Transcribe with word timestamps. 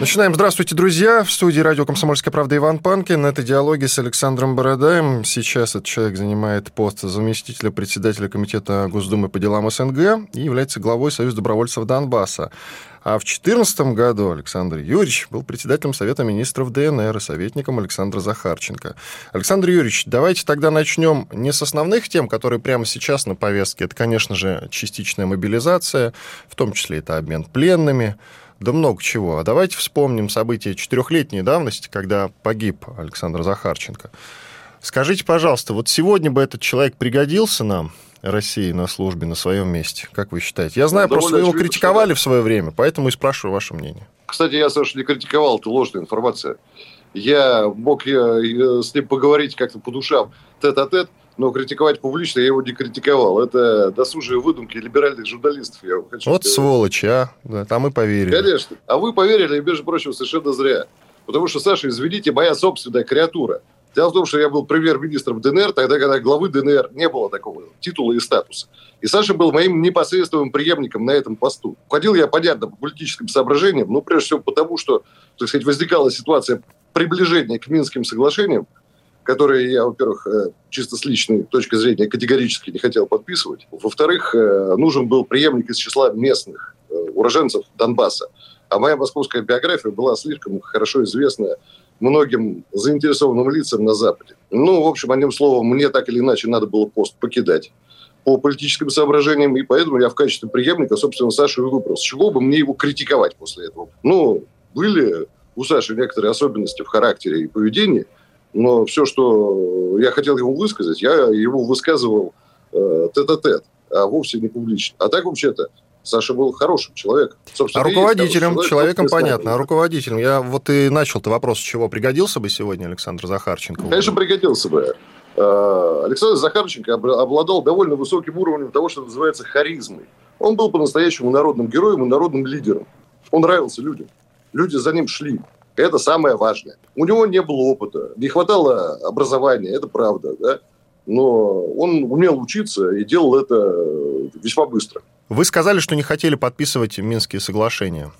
Начинаем. 0.00 0.32
Здравствуйте, 0.32 0.76
друзья. 0.76 1.24
В 1.24 1.32
студии 1.32 1.58
радио 1.58 1.84
«Комсомольская 1.84 2.30
правда» 2.30 2.56
Иван 2.56 2.78
Панкин. 2.78 3.26
Это 3.26 3.42
диалоги 3.42 3.86
с 3.86 3.98
Александром 3.98 4.54
Бородаем. 4.54 5.24
Сейчас 5.24 5.70
этот 5.70 5.86
человек 5.86 6.16
занимает 6.16 6.70
пост 6.70 7.00
заместителя 7.00 7.72
председателя 7.72 8.28
Комитета 8.28 8.86
Госдумы 8.88 9.28
по 9.28 9.40
делам 9.40 9.68
СНГ 9.68 10.28
и 10.34 10.40
является 10.40 10.78
главой 10.78 11.10
Союза 11.10 11.38
добровольцев 11.38 11.84
Донбасса. 11.84 12.52
А 13.02 13.18
в 13.18 13.24
2014 13.24 13.80
году 13.94 14.30
Александр 14.30 14.76
Юрьевич 14.76 15.26
был 15.30 15.42
председателем 15.42 15.92
Совета 15.92 16.22
министров 16.22 16.70
ДНР 16.70 17.16
и 17.16 17.20
советником 17.20 17.80
Александра 17.80 18.20
Захарченко. 18.20 18.94
Александр 19.32 19.70
Юрьевич, 19.70 20.04
давайте 20.06 20.44
тогда 20.44 20.70
начнем 20.70 21.26
не 21.32 21.52
с 21.52 21.60
основных 21.60 22.08
тем, 22.08 22.28
которые 22.28 22.60
прямо 22.60 22.84
сейчас 22.86 23.26
на 23.26 23.34
повестке. 23.34 23.86
Это, 23.86 23.96
конечно 23.96 24.36
же, 24.36 24.68
частичная 24.70 25.26
мобилизация, 25.26 26.12
в 26.48 26.54
том 26.54 26.72
числе 26.72 26.98
это 26.98 27.16
обмен 27.16 27.42
пленными, 27.42 28.16
да 28.60 28.72
много 28.72 29.02
чего. 29.02 29.38
А 29.38 29.44
давайте 29.44 29.76
вспомним 29.76 30.28
события 30.28 30.74
четырехлетней 30.74 31.42
давности, 31.42 31.88
когда 31.90 32.30
погиб 32.42 32.84
Александр 32.96 33.42
Захарченко. 33.42 34.10
Скажите, 34.80 35.24
пожалуйста, 35.24 35.74
вот 35.74 35.88
сегодня 35.88 36.30
бы 36.30 36.42
этот 36.42 36.60
человек 36.60 36.96
пригодился 36.96 37.64
нам, 37.64 37.92
России, 38.22 38.72
на 38.72 38.86
службе, 38.86 39.26
на 39.26 39.34
своем 39.34 39.68
месте? 39.68 40.08
Как 40.12 40.32
вы 40.32 40.40
считаете? 40.40 40.80
Я 40.80 40.88
знаю, 40.88 41.08
ну, 41.08 41.14
просто 41.14 41.34
вы 41.34 41.40
его 41.40 41.52
критиковали 41.52 42.14
в 42.14 42.20
свое 42.20 42.42
время, 42.42 42.72
поэтому 42.72 43.08
и 43.08 43.10
спрашиваю 43.10 43.52
ваше 43.52 43.74
мнение. 43.74 44.06
Кстати, 44.26 44.54
я, 44.54 44.70
Саша, 44.70 44.98
не 44.98 45.04
критиковал, 45.04 45.58
это 45.58 45.70
ложная 45.70 46.02
информация. 46.02 46.56
Я 47.14 47.68
мог 47.68 48.06
я, 48.06 48.38
я 48.38 48.82
с 48.82 48.94
ним 48.94 49.08
поговорить 49.08 49.56
как-то 49.56 49.78
по 49.78 49.90
душам 49.90 50.32
тет-а-тет, 50.60 51.06
-тет, 51.06 51.08
но 51.38 51.50
критиковать 51.52 52.00
публично 52.00 52.40
я 52.40 52.46
его 52.46 52.60
не 52.60 52.72
критиковал. 52.72 53.40
Это 53.40 53.92
досужие 53.92 54.40
выдумки 54.40 54.76
либеральных 54.76 55.26
журналистов. 55.26 55.78
Я 55.82 56.02
хочу 56.10 56.30
вот 56.30 56.42
сказать. 56.42 56.54
сволочи, 56.54 57.06
а? 57.06 57.30
Да, 57.44 57.64
там 57.64 57.86
и 57.86 57.90
поверили. 57.90 58.32
Конечно. 58.32 58.76
А 58.86 58.98
вы 58.98 59.12
поверили, 59.12 59.58
и, 59.58 59.60
между 59.60 59.84
прочим, 59.84 60.12
совершенно 60.12 60.52
зря. 60.52 60.86
Потому 61.26 61.46
что, 61.46 61.60
Саша, 61.60 61.88
извините, 61.88 62.32
моя 62.32 62.54
собственная 62.54 63.04
креатура. 63.04 63.62
Дело 63.94 64.10
в 64.10 64.12
том, 64.12 64.26
что 64.26 64.38
я 64.38 64.48
был 64.48 64.66
премьер-министром 64.66 65.40
ДНР, 65.40 65.72
тогда, 65.72 65.98
когда 65.98 66.18
главы 66.18 66.48
ДНР 66.48 66.90
не 66.92 67.08
было 67.08 67.30
такого 67.30 67.64
титула 67.80 68.12
и 68.12 68.20
статуса. 68.20 68.66
И 69.00 69.06
Саша 69.06 69.32
был 69.32 69.52
моим 69.52 69.80
непосредственным 69.80 70.50
преемником 70.50 71.04
на 71.04 71.12
этом 71.12 71.36
посту. 71.36 71.76
Уходил 71.86 72.14
я, 72.14 72.26
понятно, 72.26 72.66
по 72.68 72.76
политическим 72.76 73.28
соображениям, 73.28 73.90
но 73.92 74.00
прежде 74.00 74.26
всего 74.26 74.40
потому, 74.40 74.76
что, 74.76 75.04
так 75.38 75.48
сказать, 75.48 75.64
возникала 75.66 76.10
ситуация 76.10 76.62
приближения 76.92 77.58
к 77.58 77.68
Минским 77.68 78.04
соглашениям, 78.04 78.66
которые 79.28 79.70
я, 79.70 79.84
во-первых, 79.84 80.26
э, 80.26 80.52
чисто 80.70 80.96
с 80.96 81.04
личной 81.04 81.42
точки 81.42 81.74
зрения 81.74 82.06
категорически 82.06 82.70
не 82.70 82.78
хотел 82.78 83.06
подписывать. 83.06 83.68
Во-вторых, 83.70 84.34
э, 84.34 84.74
нужен 84.78 85.06
был 85.06 85.26
преемник 85.26 85.68
из 85.68 85.76
числа 85.76 86.10
местных 86.12 86.74
э, 86.88 86.94
уроженцев 86.94 87.66
Донбасса. 87.76 88.28
А 88.70 88.78
моя 88.78 88.96
московская 88.96 89.42
биография 89.42 89.90
была 89.90 90.16
слишком 90.16 90.62
хорошо 90.62 91.04
известна 91.04 91.56
многим 92.00 92.64
заинтересованным 92.72 93.50
лицам 93.50 93.84
на 93.84 93.92
Западе. 93.92 94.34
Ну, 94.50 94.82
в 94.82 94.86
общем, 94.86 95.12
одним 95.12 95.30
словом, 95.30 95.66
мне 95.66 95.90
так 95.90 96.08
или 96.08 96.20
иначе 96.20 96.48
надо 96.48 96.64
было 96.64 96.86
пост 96.86 97.14
покидать 97.20 97.70
по 98.24 98.38
политическим 98.38 98.88
соображениям, 98.88 99.54
и 99.58 99.62
поэтому 99.62 100.00
я 100.00 100.08
в 100.08 100.14
качестве 100.14 100.48
преемника, 100.48 100.96
собственно, 100.96 101.30
Сашу 101.30 101.66
и 101.66 101.70
выбрал. 101.70 101.98
С 101.98 102.00
чего 102.00 102.30
бы 102.30 102.40
мне 102.40 102.60
его 102.60 102.72
критиковать 102.72 103.36
после 103.36 103.66
этого? 103.66 103.90
Ну, 104.02 104.44
были 104.74 105.28
у 105.54 105.64
Саши 105.64 105.94
некоторые 105.94 106.30
особенности 106.30 106.80
в 106.80 106.86
характере 106.86 107.42
и 107.42 107.46
поведении– 107.46 108.06
но 108.52 108.84
все, 108.86 109.04
что 109.04 109.98
я 109.98 110.10
хотел 110.10 110.38
ему 110.38 110.56
высказать, 110.56 111.02
я 111.02 111.12
его 111.12 111.64
высказывал 111.64 112.34
э, 112.72 113.08
тет-а-тет, 113.14 113.64
а 113.90 114.06
вовсе 114.06 114.40
не 114.40 114.48
публично. 114.48 114.96
А 114.98 115.08
так 115.08 115.24
вообще-то 115.24 115.68
Саша 116.02 116.32
был 116.32 116.52
хорошим 116.52 116.94
человеком. 116.94 117.38
Собственно, 117.52 117.84
а 117.84 117.88
руководителем, 117.88 118.52
человек, 118.52 118.70
человеком 118.70 119.06
понятно, 119.10 119.54
а 119.54 119.58
руководителем. 119.58 120.18
Я 120.18 120.40
вот 120.40 120.70
и 120.70 120.88
начал-то 120.88 121.30
вопрос, 121.30 121.58
чего 121.58 121.88
пригодился 121.88 122.40
бы 122.40 122.48
сегодня 122.48 122.86
Александр 122.86 123.26
Захарченко? 123.26 123.82
Конечно, 123.82 124.14
пригодился 124.14 124.68
бы. 124.68 124.94
Э, 125.36 126.02
Александр 126.06 126.36
Захарченко 126.36 126.94
обладал 126.94 127.62
довольно 127.62 127.94
высоким 127.94 128.38
уровнем 128.38 128.72
того, 128.72 128.88
что 128.88 129.04
называется 129.04 129.44
харизмой. 129.44 130.06
Он 130.38 130.56
был 130.56 130.70
по-настоящему 130.70 131.30
народным 131.30 131.68
героем 131.68 132.04
и 132.04 132.08
народным 132.08 132.46
лидером. 132.46 132.86
Он 133.30 133.42
нравился 133.42 133.82
людям. 133.82 134.08
Люди 134.52 134.76
за 134.76 134.92
ним 134.92 135.06
шли. 135.08 135.40
Это 135.78 135.98
самое 135.98 136.36
важное. 136.36 136.76
У 136.96 137.04
него 137.04 137.26
не 137.26 137.40
было 137.40 137.56
опыта, 137.56 138.12
не 138.16 138.28
хватало 138.28 138.98
образования, 139.06 139.70
это 139.70 139.86
правда, 139.86 140.34
да? 140.38 140.60
но 141.06 141.64
он 141.74 142.04
умел 142.04 142.38
учиться 142.38 142.90
и 142.90 143.02
делал 143.04 143.36
это 143.36 143.54
весьма 144.42 144.66
быстро. 144.66 145.02
Вы 145.28 145.44
сказали, 145.44 145.80
что 145.80 145.96
не 145.96 146.02
хотели 146.02 146.34
подписывать 146.34 146.98
Минские 146.98 147.40
соглашения. 147.40 148.12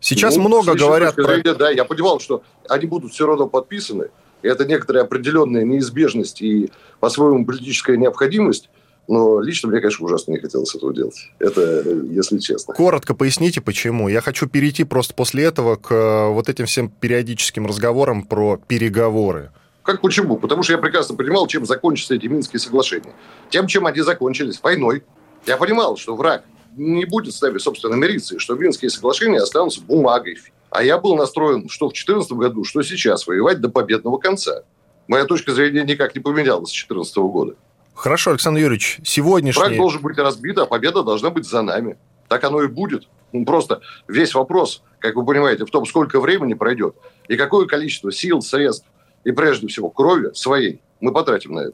Сейчас 0.00 0.36
ну, 0.36 0.44
много 0.44 0.74
говорят 0.74 1.16
про... 1.16 1.42
Да, 1.54 1.70
я 1.70 1.84
понимал, 1.84 2.20
что 2.20 2.42
они 2.68 2.86
будут 2.86 3.12
все 3.12 3.26
равно 3.26 3.48
подписаны. 3.48 4.10
И 4.42 4.48
это 4.48 4.64
некоторая 4.64 5.02
определенная 5.02 5.64
неизбежность 5.64 6.40
и 6.40 6.70
по-своему 7.00 7.44
политическая 7.44 7.96
необходимость. 7.96 8.70
Но 9.08 9.40
лично 9.40 9.70
мне, 9.70 9.80
конечно, 9.80 10.04
ужасно 10.04 10.32
не 10.32 10.38
хотелось 10.38 10.74
этого 10.74 10.94
делать. 10.94 11.30
Это, 11.38 11.82
если 12.10 12.38
честно. 12.38 12.74
Коротко 12.74 13.14
поясните, 13.14 13.62
почему. 13.62 14.08
Я 14.08 14.20
хочу 14.20 14.46
перейти 14.46 14.84
просто 14.84 15.14
после 15.14 15.44
этого 15.44 15.76
к 15.76 15.90
э, 15.90 16.28
вот 16.28 16.50
этим 16.50 16.66
всем 16.66 16.90
периодическим 16.90 17.66
разговорам 17.66 18.22
про 18.22 18.58
переговоры. 18.58 19.50
Как 19.82 20.02
почему? 20.02 20.36
Потому 20.36 20.62
что 20.62 20.74
я 20.74 20.78
прекрасно 20.78 21.16
понимал, 21.16 21.46
чем 21.46 21.64
закончатся 21.64 22.14
эти 22.14 22.26
Минские 22.26 22.60
соглашения. 22.60 23.14
Тем, 23.48 23.66
чем 23.66 23.86
они 23.86 24.02
закончились, 24.02 24.60
войной. 24.62 25.02
Я 25.46 25.56
понимал, 25.56 25.96
что 25.96 26.14
враг 26.14 26.44
не 26.76 27.06
будет 27.06 27.34
с 27.34 27.40
нами, 27.40 27.56
собственно, 27.56 27.94
мириться, 27.94 28.38
что 28.38 28.56
Минские 28.56 28.90
соглашения 28.90 29.40
останутся 29.40 29.80
бумагой. 29.80 30.36
А 30.68 30.82
я 30.82 30.98
был 30.98 31.16
настроен, 31.16 31.70
что 31.70 31.86
в 31.86 31.94
2014 31.94 32.32
году, 32.32 32.64
что 32.64 32.82
сейчас, 32.82 33.26
воевать 33.26 33.62
до 33.62 33.70
победного 33.70 34.18
конца. 34.18 34.64
Моя 35.06 35.24
точка 35.24 35.54
зрения 35.54 35.84
никак 35.84 36.14
не 36.14 36.20
поменялась 36.20 36.68
с 36.68 36.72
2014 36.72 37.16
года. 37.16 37.54
Хорошо, 37.98 38.30
Александр 38.30 38.60
Юрьевич, 38.60 39.00
сегодняшний... 39.02 39.60
Враг 39.60 39.76
должен 39.76 40.02
быть 40.02 40.16
разбит, 40.18 40.56
а 40.58 40.66
победа 40.66 41.02
должна 41.02 41.30
быть 41.30 41.44
за 41.44 41.62
нами. 41.62 41.98
Так 42.28 42.44
оно 42.44 42.62
и 42.62 42.68
будет. 42.68 43.08
Ну, 43.32 43.44
просто 43.44 43.80
весь 44.06 44.34
вопрос, 44.34 44.84
как 45.00 45.16
вы 45.16 45.26
понимаете, 45.26 45.66
в 45.66 45.70
том, 45.70 45.84
сколько 45.84 46.20
времени 46.20 46.54
пройдет 46.54 46.94
и 47.26 47.36
какое 47.36 47.66
количество 47.66 48.12
сил, 48.12 48.40
средств 48.40 48.86
и, 49.24 49.32
прежде 49.32 49.66
всего, 49.66 49.90
крови 49.90 50.30
своей 50.34 50.80
мы 51.00 51.12
потратим 51.12 51.54
на 51.54 51.60
это. 51.60 51.72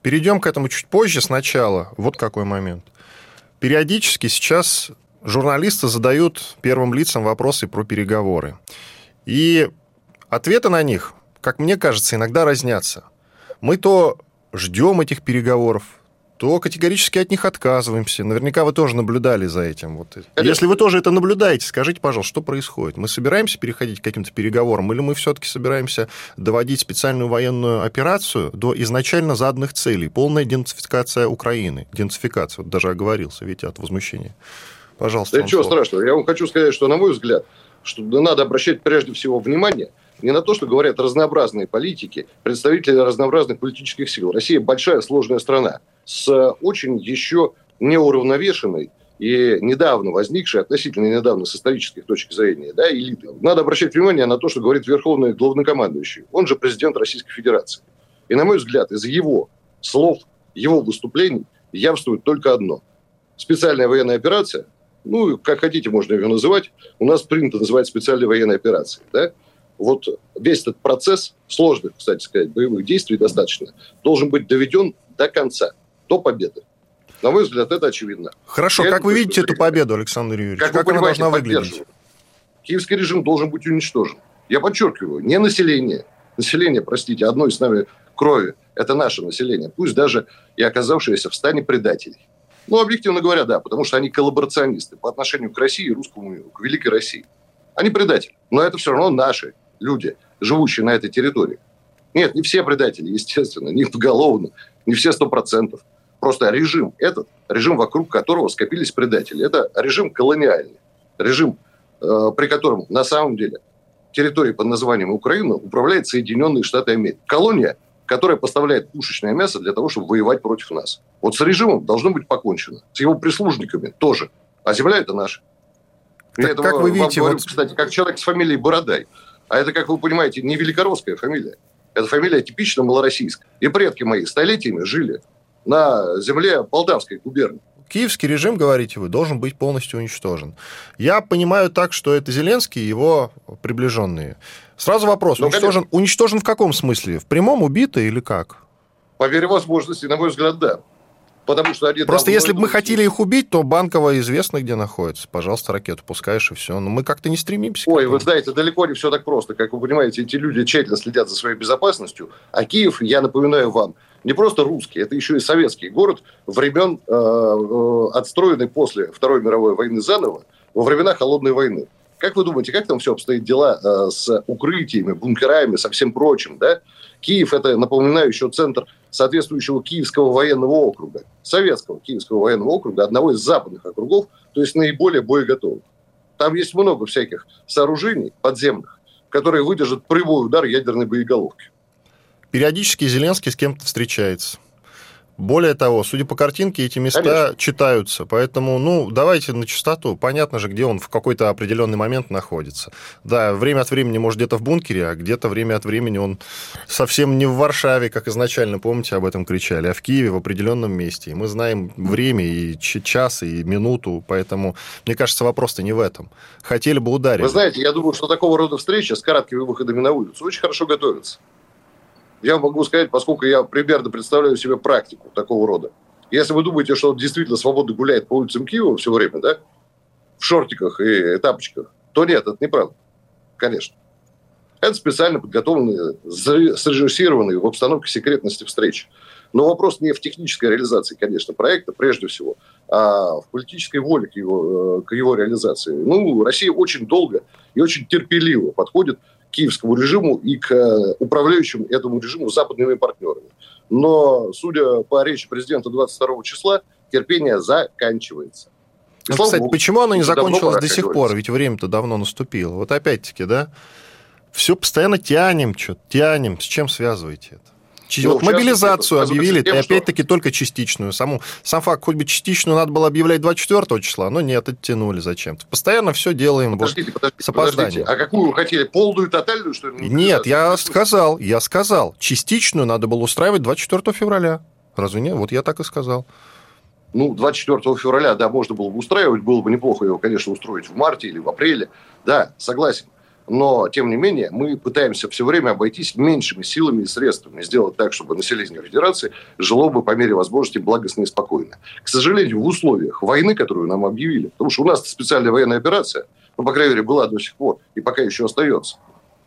Перейдем 0.00 0.40
к 0.40 0.46
этому 0.46 0.70
чуть 0.70 0.86
позже. 0.88 1.20
Сначала 1.20 1.92
вот 1.98 2.16
какой 2.16 2.44
момент. 2.44 2.84
Периодически 3.60 4.28
сейчас 4.28 4.90
журналисты 5.22 5.88
задают 5.88 6.56
первым 6.62 6.94
лицам 6.94 7.24
вопросы 7.24 7.68
про 7.68 7.84
переговоры. 7.84 8.58
И 9.26 9.68
ответы 10.30 10.70
на 10.70 10.82
них, 10.82 11.12
как 11.42 11.58
мне 11.58 11.76
кажется, 11.76 12.16
иногда 12.16 12.46
разнятся. 12.46 13.04
Мы 13.60 13.76
то 13.76 14.18
ждем 14.52 15.00
этих 15.00 15.22
переговоров, 15.22 15.82
то 16.38 16.60
категорически 16.60 17.18
от 17.18 17.30
них 17.30 17.44
отказываемся. 17.44 18.22
Наверняка 18.22 18.64
вы 18.64 18.72
тоже 18.72 18.94
наблюдали 18.94 19.46
за 19.46 19.62
этим. 19.62 19.98
Вот. 19.98 20.16
Если 20.40 20.66
вы 20.66 20.76
тоже 20.76 20.98
это 20.98 21.10
наблюдаете, 21.10 21.66
скажите, 21.66 22.00
пожалуйста, 22.00 22.28
что 22.28 22.42
происходит? 22.42 22.96
Мы 22.96 23.08
собираемся 23.08 23.58
переходить 23.58 24.00
к 24.00 24.04
каким-то 24.04 24.32
переговорам, 24.32 24.92
или 24.92 25.00
мы 25.00 25.14
все-таки 25.14 25.48
собираемся 25.48 26.08
доводить 26.36 26.80
специальную 26.80 27.28
военную 27.28 27.82
операцию 27.82 28.50
до 28.52 28.72
изначально 28.82 29.34
заданных 29.34 29.72
целей? 29.72 30.08
Полная 30.08 30.44
идентификация 30.44 31.26
Украины. 31.26 31.88
Идентификация, 31.92 32.62
вот 32.62 32.70
даже 32.70 32.88
оговорился, 32.88 33.44
видите, 33.44 33.66
от 33.66 33.78
возмущения. 33.78 34.36
Пожалуйста. 34.96 35.38
Да 35.38 35.42
ничего 35.42 35.62
слово. 35.62 35.82
страшного. 35.82 36.06
Я 36.06 36.14
вам 36.14 36.24
хочу 36.24 36.46
сказать, 36.46 36.72
что, 36.72 36.86
на 36.86 36.96
мой 36.96 37.12
взгляд, 37.12 37.44
что 37.82 38.02
надо 38.02 38.42
обращать 38.42 38.82
прежде 38.82 39.12
всего 39.12 39.40
внимание– 39.40 39.90
не 40.22 40.32
на 40.32 40.42
то, 40.42 40.54
что 40.54 40.66
говорят 40.66 40.98
разнообразные 40.98 41.66
политики, 41.66 42.26
представители 42.42 42.96
разнообразных 42.96 43.58
политических 43.58 44.10
сил. 44.10 44.32
Россия 44.32 44.60
большая, 44.60 45.00
сложная 45.00 45.38
страна 45.38 45.80
с 46.04 46.28
очень 46.60 46.98
еще 46.98 47.52
неуравновешенной 47.80 48.90
и 49.18 49.58
недавно 49.60 50.12
возникшей, 50.12 50.60
относительно 50.60 51.06
недавно 51.06 51.44
с 51.44 51.54
исторических 51.54 52.04
точек 52.04 52.32
зрения, 52.32 52.72
да, 52.72 52.90
элиты. 52.90 53.28
Надо 53.40 53.62
обращать 53.62 53.94
внимание 53.94 54.26
на 54.26 54.38
то, 54.38 54.48
что 54.48 54.60
говорит 54.60 54.86
верховный 54.86 55.32
главнокомандующий. 55.32 56.24
Он 56.32 56.46
же 56.46 56.56
президент 56.56 56.96
Российской 56.96 57.32
Федерации. 57.32 57.82
И, 58.28 58.34
на 58.34 58.44
мой 58.44 58.58
взгляд, 58.58 58.92
из 58.92 59.04
его 59.04 59.48
слов, 59.80 60.18
его 60.54 60.80
выступлений 60.80 61.44
явствует 61.72 62.22
только 62.24 62.52
одно. 62.52 62.82
Специальная 63.36 63.88
военная 63.88 64.16
операция, 64.16 64.66
ну, 65.04 65.38
как 65.38 65.60
хотите, 65.60 65.90
можно 65.90 66.14
ее 66.14 66.28
называть, 66.28 66.70
у 66.98 67.06
нас 67.06 67.22
принято 67.22 67.58
называть 67.58 67.86
специальной 67.86 68.26
военной 68.26 68.56
операцией, 68.56 69.04
да, 69.12 69.32
вот 69.78 70.04
весь 70.38 70.62
этот 70.62 70.76
процесс 70.76 71.34
сложных, 71.46 71.96
кстати 71.96 72.22
сказать, 72.22 72.50
боевых 72.50 72.84
действий 72.84 73.16
достаточно, 73.16 73.68
должен 74.02 74.28
быть 74.28 74.46
доведен 74.46 74.94
до 75.16 75.28
конца, 75.28 75.72
до 76.08 76.20
победы. 76.20 76.62
На 77.22 77.30
мой 77.30 77.44
взгляд, 77.44 77.72
это 77.72 77.86
очевидно. 77.86 78.30
Хорошо, 78.46 78.84
Я 78.84 78.90
как 78.90 79.04
вы 79.04 79.14
видите 79.14 79.40
эту 79.40 79.56
победу, 79.56 79.94
Александр 79.94 80.34
Юрьевич? 80.38 80.60
Как, 80.60 80.72
как 80.72 80.88
она 80.88 81.00
должна 81.00 81.30
выглядеть? 81.30 81.82
Киевский 82.62 82.96
режим 82.96 83.24
должен 83.24 83.50
быть 83.50 83.66
уничтожен. 83.66 84.18
Я 84.48 84.60
подчеркиваю, 84.60 85.20
не 85.20 85.38
население. 85.38 86.04
Население, 86.36 86.82
простите, 86.82 87.26
одной 87.26 87.50
с 87.50 87.58
нами 87.60 87.86
крови. 88.14 88.54
Это 88.74 88.94
наше 88.94 89.22
население. 89.22 89.70
Пусть 89.74 89.94
даже 89.94 90.26
и 90.56 90.62
оказавшееся 90.62 91.30
в 91.30 91.34
стане 91.34 91.62
предателей. 91.62 92.28
Ну, 92.68 92.80
объективно 92.80 93.20
говоря, 93.20 93.44
да, 93.44 93.60
потому 93.60 93.84
что 93.84 93.96
они 93.96 94.10
коллаборационисты 94.10 94.96
по 94.96 95.08
отношению 95.08 95.50
к 95.52 95.58
России 95.58 95.86
и 95.86 95.92
русскому 95.92 96.28
миру, 96.30 96.50
к 96.50 96.60
великой 96.60 96.88
России. 96.88 97.24
Они 97.74 97.90
предатели. 97.90 98.36
Но 98.50 98.62
это 98.62 98.76
все 98.76 98.92
равно 98.92 99.10
наши 99.10 99.54
люди, 99.80 100.16
живущие 100.40 100.84
на 100.84 100.90
этой 100.90 101.10
территории. 101.10 101.58
Нет, 102.14 102.34
не 102.34 102.42
все 102.42 102.62
предатели, 102.62 103.10
естественно, 103.10 103.68
не 103.68 103.84
поголовно, 103.84 104.50
не 104.86 104.94
все 104.94 105.12
сто 105.12 105.28
процентов. 105.28 105.80
Просто 106.20 106.50
режим 106.50 106.94
этот, 106.98 107.28
режим, 107.48 107.76
вокруг 107.76 108.10
которого 108.10 108.48
скопились 108.48 108.90
предатели, 108.90 109.44
это 109.44 109.70
режим 109.76 110.10
колониальный. 110.10 110.78
Режим, 111.18 111.58
э, 112.00 112.32
при 112.36 112.46
котором 112.46 112.86
на 112.88 113.04
самом 113.04 113.36
деле 113.36 113.58
территорией 114.12 114.54
под 114.54 114.66
названием 114.66 115.10
Украина 115.10 115.54
управляет 115.54 116.06
Соединенные 116.06 116.62
Штаты 116.62 116.92
Америки. 116.92 117.18
Колония, 117.26 117.76
которая 118.06 118.36
поставляет 118.36 118.90
пушечное 118.90 119.32
мясо 119.32 119.60
для 119.60 119.72
того, 119.72 119.88
чтобы 119.88 120.08
воевать 120.08 120.42
против 120.42 120.70
нас. 120.70 121.00
Вот 121.20 121.36
с 121.36 121.40
режимом 121.40 121.84
должно 121.84 122.10
быть 122.10 122.26
покончено. 122.26 122.80
С 122.92 123.00
его 123.00 123.14
прислужниками 123.14 123.94
тоже. 123.98 124.30
А 124.64 124.72
земля 124.72 124.98
это 124.98 125.14
наша. 125.14 125.42
Так, 126.34 126.56
как 126.56 126.80
вы 126.80 126.90
видите, 126.90 127.20
говорю, 127.20 127.36
вот... 127.36 127.46
кстати, 127.46 127.74
как 127.74 127.90
человек 127.90 128.18
с 128.18 128.22
фамилией 128.22 128.56
Бородай. 128.56 129.06
А 129.48 129.58
это, 129.58 129.72
как 129.72 129.88
вы 129.88 129.98
понимаете, 129.98 130.42
не 130.42 130.56
великоросская 130.56 131.16
фамилия. 131.16 131.56
Это 131.94 132.06
фамилия 132.06 132.42
типично 132.42 132.82
малороссийская. 132.82 133.50
И 133.60 133.68
предки 133.68 134.02
мои 134.02 134.24
столетиями 134.24 134.84
жили 134.84 135.20
на 135.64 136.20
земле 136.20 136.62
Полтавской 136.62 137.20
губернии. 137.22 137.60
Киевский 137.88 138.28
режим, 138.28 138.56
говорите 138.56 139.00
вы, 139.00 139.08
должен 139.08 139.40
быть 139.40 139.56
полностью 139.56 139.98
уничтожен. 139.98 140.54
Я 140.98 141.22
понимаю 141.22 141.70
так, 141.70 141.92
что 141.92 142.12
это 142.12 142.30
Зеленский 142.30 142.82
и 142.82 142.86
его 142.86 143.32
приближенные. 143.62 144.36
Сразу 144.76 145.06
вопрос. 145.06 145.38
Ну, 145.38 145.46
уничтожен, 145.46 145.88
уничтожен 145.90 146.38
в 146.40 146.44
каком 146.44 146.72
смысле? 146.72 147.18
В 147.18 147.26
прямом 147.26 147.62
убито 147.62 148.00
или 148.00 148.20
как? 148.20 148.58
По 149.16 149.28
мере 149.28 149.46
возможности, 149.46 150.06
на 150.06 150.16
мой 150.16 150.28
взгляд, 150.28 150.58
да. 150.58 150.80
Потому 151.48 151.72
что 151.72 151.88
они 151.88 152.04
Просто 152.04 152.30
если 152.30 152.52
бы 152.52 152.60
мы 152.60 152.68
хотели 152.68 153.02
их 153.02 153.20
убить, 153.20 153.48
то 153.48 153.62
Банково 153.62 154.18
известно, 154.18 154.60
где 154.60 154.74
находится. 154.74 155.26
Пожалуйста, 155.32 155.72
ракету 155.72 156.02
пускаешь, 156.06 156.52
и 156.52 156.54
все. 156.54 156.78
Но 156.78 156.90
мы 156.90 157.02
как-то 157.02 157.30
не 157.30 157.38
стремимся. 157.38 157.90
Ой, 157.90 158.04
вы 158.04 158.20
знаете, 158.20 158.52
далеко 158.52 158.84
не 158.84 158.92
все 158.92 159.10
так 159.10 159.24
просто. 159.24 159.54
Как 159.54 159.72
вы 159.72 159.80
понимаете, 159.80 160.20
эти 160.20 160.36
люди 160.36 160.66
тщательно 160.66 160.98
следят 160.98 161.30
за 161.30 161.36
своей 161.36 161.56
безопасностью. 161.56 162.28
А 162.52 162.66
Киев, 162.66 163.00
я 163.00 163.22
напоминаю 163.22 163.70
вам, 163.70 163.94
не 164.24 164.34
просто 164.34 164.62
русский, 164.62 165.00
это 165.00 165.14
еще 165.14 165.38
и 165.38 165.40
советский 165.40 165.88
город 165.88 166.22
времен, 166.46 167.00
э, 167.06 167.12
э, 167.12 168.18
отстроенный 168.18 168.68
после 168.68 169.10
Второй 169.10 169.40
мировой 169.40 169.74
войны 169.74 170.02
заново, 170.02 170.42
во 170.74 170.82
времена 170.82 171.14
Холодной 171.14 171.52
войны. 171.52 171.86
Как 172.18 172.36
вы 172.36 172.44
думаете, 172.44 172.72
как 172.72 172.86
там 172.86 172.98
все 172.98 173.12
обстоит 173.12 173.44
дела 173.44 173.80
э, 173.82 174.10
с 174.10 174.42
укрытиями, 174.46 175.12
бункерами, 175.12 175.76
со 175.76 175.88
всем 175.90 176.12
прочим, 176.12 176.58
да? 176.58 176.80
Киев– 177.20 177.52
это, 177.54 177.76
напоминаю, 177.76 178.28
еще 178.28 178.50
центр 178.50 178.86
соответствующего 179.10 179.82
Киевского 179.82 180.32
военного 180.32 180.72
округа, 180.72 181.22
советского 181.42 182.00
Киевского 182.00 182.40
военного 182.40 182.68
округа, 182.70 183.04
одного 183.04 183.32
из 183.32 183.38
западных 183.38 183.84
округов, 183.86 184.26
то 184.52 184.60
есть 184.60 184.74
наиболее 184.74 185.22
боеготовых. 185.22 185.82
Там 186.36 186.54
есть 186.54 186.74
много 186.74 187.06
всяких 187.06 187.46
сооружений 187.66 188.32
подземных, 188.42 189.00
которые 189.28 189.64
выдержат 189.64 190.06
прямой 190.06 190.46
удар 190.46 190.64
ядерной 190.64 191.06
боеголовки. 191.06 191.70
Периодически 192.50 193.06
Зеленский 193.06 193.52
с 193.52 193.56
кем-то 193.56 193.84
встречается. 193.84 194.58
Более 195.38 195.74
того, 195.74 196.02
судя 196.02 196.24
по 196.24 196.34
картинке, 196.34 196.84
эти 196.84 196.98
места 196.98 197.22
Конечно. 197.22 197.54
читаются. 197.56 198.26
Поэтому, 198.26 198.76
ну, 198.80 199.08
давайте 199.12 199.52
на 199.52 199.66
чистоту. 199.66 200.16
Понятно 200.16 200.58
же, 200.58 200.66
где 200.66 200.84
он 200.84 200.98
в 200.98 201.08
какой-то 201.08 201.48
определенный 201.48 201.96
момент 201.96 202.28
находится. 202.28 202.90
Да, 203.22 203.54
время 203.54 203.82
от 203.82 203.90
времени, 203.92 204.18
может, 204.18 204.38
где-то 204.38 204.56
в 204.56 204.62
бункере, 204.62 205.06
а 205.06 205.14
где-то 205.14 205.48
время 205.48 205.76
от 205.76 205.84
времени 205.84 206.18
он 206.18 206.40
совсем 206.88 207.38
не 207.38 207.46
в 207.46 207.52
Варшаве, 207.52 208.10
как 208.10 208.26
изначально, 208.26 208.80
помните, 208.80 209.14
об 209.14 209.24
этом 209.24 209.44
кричали, 209.44 209.86
а 209.86 209.94
в 209.94 210.02
Киеве 210.02 210.30
в 210.30 210.36
определенном 210.36 210.90
месте. 210.90 211.30
И 211.30 211.34
мы 211.34 211.46
знаем 211.46 211.92
время, 211.96 212.44
и 212.44 212.76
час, 212.78 213.44
и 213.44 213.62
минуту. 213.62 214.24
Поэтому, 214.26 214.74
мне 215.06 215.14
кажется, 215.14 215.44
вопрос-то 215.44 215.84
не 215.84 215.92
в 215.92 216.00
этом. 216.00 216.30
Хотели 216.62 216.98
бы 216.98 217.12
ударить. 217.12 217.44
Вы 217.44 217.48
знаете, 217.48 217.80
я 217.80 217.92
думаю, 217.92 218.12
что 218.12 218.26
такого 218.26 218.58
рода 218.58 218.76
встречи 218.76 219.12
с 219.12 219.22
короткими 219.22 219.60
выходами 219.60 220.00
на 220.00 220.10
улицу 220.10 220.44
очень 220.44 220.60
хорошо 220.60 220.84
готовятся 220.84 221.38
я 222.42 222.58
могу 222.58 222.84
сказать, 222.84 223.10
поскольку 223.10 223.46
я 223.46 223.62
примерно 223.62 224.10
представляю 224.10 224.56
себе 224.56 224.76
практику 224.76 225.30
такого 225.34 225.66
рода. 225.66 225.90
Если 226.30 226.52
вы 226.52 226.62
думаете, 226.62 226.94
что 226.94 227.10
он 227.10 227.16
действительно 227.16 227.56
свободно 227.56 227.94
гуляет 227.94 228.28
по 228.28 228.34
улицам 228.34 228.66
Киева 228.66 228.96
все 228.96 229.12
время, 229.12 229.40
да, 229.40 229.58
в 230.38 230.44
шортиках 230.44 231.00
и 231.00 231.38
тапочках, 231.38 231.92
то 232.12 232.24
нет, 232.24 232.42
это 232.42 232.56
неправда. 232.60 232.94
Конечно. 233.56 233.96
Это 234.80 234.94
специально 234.94 235.40
подготовленные, 235.40 236.16
срежиссированные 236.30 237.58
в 237.58 237.66
обстановке 237.66 238.10
секретности 238.10 238.64
встречи. 238.64 239.08
Но 239.52 239.68
вопрос 239.68 240.00
не 240.00 240.12
в 240.12 240.20
технической 240.20 240.70
реализации, 240.70 241.16
конечно, 241.18 241.54
проекта, 241.54 241.92
прежде 241.92 242.26
всего, 242.26 242.56
а 242.86 243.40
в 243.40 243.48
политической 243.50 243.98
воле 243.98 244.28
к 244.28 244.36
его, 244.36 245.00
э, 245.00 245.02
к 245.02 245.14
его 245.14 245.34
реализации. 245.34 245.92
Ну, 245.92 246.44
Россия 246.44 246.70
очень 246.70 247.06
долго 247.06 247.42
и 247.74 247.80
очень 247.80 248.06
терпеливо 248.06 248.70
подходит 248.72 249.18
киевскому 249.50 249.94
режиму 249.96 250.36
и 250.36 250.56
к 250.56 250.72
э, 250.72 251.14
управляющим 251.18 251.86
этому 251.90 252.20
режиму 252.20 252.50
западными 252.50 252.94
партнерами. 252.94 253.48
Но, 253.90 254.52
судя 254.52 255.02
по 255.02 255.22
речи 255.22 255.48
президента 255.48 255.90
22 255.90 256.42
числа, 256.42 256.82
терпение 257.10 257.60
заканчивается. 257.60 258.68
Ну, 259.28 259.36
кстати, 259.36 259.60
Богу, 259.60 259.70
почему 259.70 260.00
оно 260.00 260.14
не 260.14 260.22
закончилось 260.22 260.80
до 260.80 260.88
сих 260.88 261.12
пор? 261.12 261.34
Ведь 261.34 261.50
время-то 261.50 261.88
давно 261.88 262.16
наступило. 262.16 262.74
Вот 262.74 262.92
опять-таки, 262.92 263.44
да? 263.44 263.70
Все 264.52 264.74
постоянно 264.74 265.18
тянем 265.18 265.76
что-то, 265.76 266.00
тянем. 266.08 266.58
С 266.58 266.64
чем 266.64 266.88
связываете 266.88 267.48
это? 267.52 267.77
Вот 268.24 268.42
мобилизацию 268.42 269.20
объявили, 269.20 269.62
тем, 269.62 269.76
и 269.76 269.78
опять-таки 269.78 270.22
что... 270.22 270.28
только 270.28 270.50
частичную. 270.50 271.12
Саму, 271.12 271.42
сам 271.62 271.82
факт, 271.82 272.04
хоть 272.04 272.16
бы 272.16 272.24
частичную 272.24 272.76
надо 272.76 272.92
было 272.92 273.06
объявлять 273.06 273.40
24 273.40 274.00
числа, 274.00 274.30
но 274.30 274.40
нет, 274.40 274.68
оттянули 274.68 275.20
зачем-то. 275.20 275.66
Постоянно 275.66 276.12
все 276.12 276.32
делаем 276.32 276.72
подождите, 276.72 277.12
вот 277.12 277.14
подождите, 277.14 277.44
с 277.44 277.48
опозданием. 277.48 278.04
Подождите. 278.04 278.10
А 278.10 278.16
какую 278.16 278.46
вы 278.46 278.54
хотели? 278.54 278.84
Полную, 278.84 279.30
тотальную, 279.30 279.74
что 279.74 279.90
ли? 279.90 280.08
Нет, 280.08 280.46
я 280.46 280.76
сказал, 280.76 281.38
я 281.38 281.60
сказал. 281.60 282.14
Частичную 282.18 282.86
надо 282.86 283.06
было 283.06 283.20
устраивать 283.20 283.62
24 283.62 284.16
февраля. 284.16 284.62
Разве 284.96 285.20
нет? 285.20 285.34
Вот 285.36 285.52
я 285.52 285.62
так 285.62 285.80
и 285.80 285.84
сказал. 285.84 286.26
Ну, 287.12 287.34
24 287.34 287.96
февраля, 287.96 288.34
да, 288.34 288.48
можно 288.48 288.74
было 288.74 288.90
бы 288.90 288.98
устраивать. 288.98 289.42
Было 289.42 289.62
бы 289.62 289.70
неплохо 289.70 290.04
его, 290.04 290.18
конечно, 290.18 290.52
устроить 290.52 290.88
в 290.88 290.96
марте 290.96 291.28
или 291.28 291.38
в 291.38 291.48
апреле. 291.48 291.88
Да, 292.24 292.52
согласен 292.58 293.06
но, 293.48 293.88
тем 293.88 294.10
не 294.10 294.16
менее, 294.16 294.50
мы 294.50 294.76
пытаемся 294.76 295.28
все 295.28 295.44
время 295.44 295.70
обойтись 295.70 296.16
меньшими 296.16 296.62
силами 296.62 297.02
и 297.02 297.06
средствами, 297.06 297.62
сделать 297.62 297.96
так, 297.96 298.12
чтобы 298.12 298.36
население 298.36 298.82
Федерации 298.82 299.32
жило 299.58 299.88
бы 299.88 300.02
по 300.02 300.14
мере 300.14 300.34
возможности 300.34 300.78
благостно 300.78 301.22
и 301.22 301.26
спокойно. 301.26 301.78
К 302.02 302.08
сожалению, 302.08 302.60
в 302.60 302.66
условиях 302.66 303.22
войны, 303.22 303.54
которую 303.54 303.88
нам 303.88 304.04
объявили, 304.04 304.48
потому 304.48 304.70
что 304.70 304.82
у 304.82 304.86
нас 304.86 305.08
специальная 305.08 305.50
военная 305.50 305.78
операция, 305.78 306.26
ну, 306.56 306.64
по 306.64 306.72
крайней 306.72 306.94
мере, 306.94 307.02
была 307.02 307.26
до 307.26 307.38
сих 307.38 307.54
пор 307.54 307.78
и 307.94 308.00
пока 308.00 308.22
еще 308.22 308.44
остается, 308.44 308.96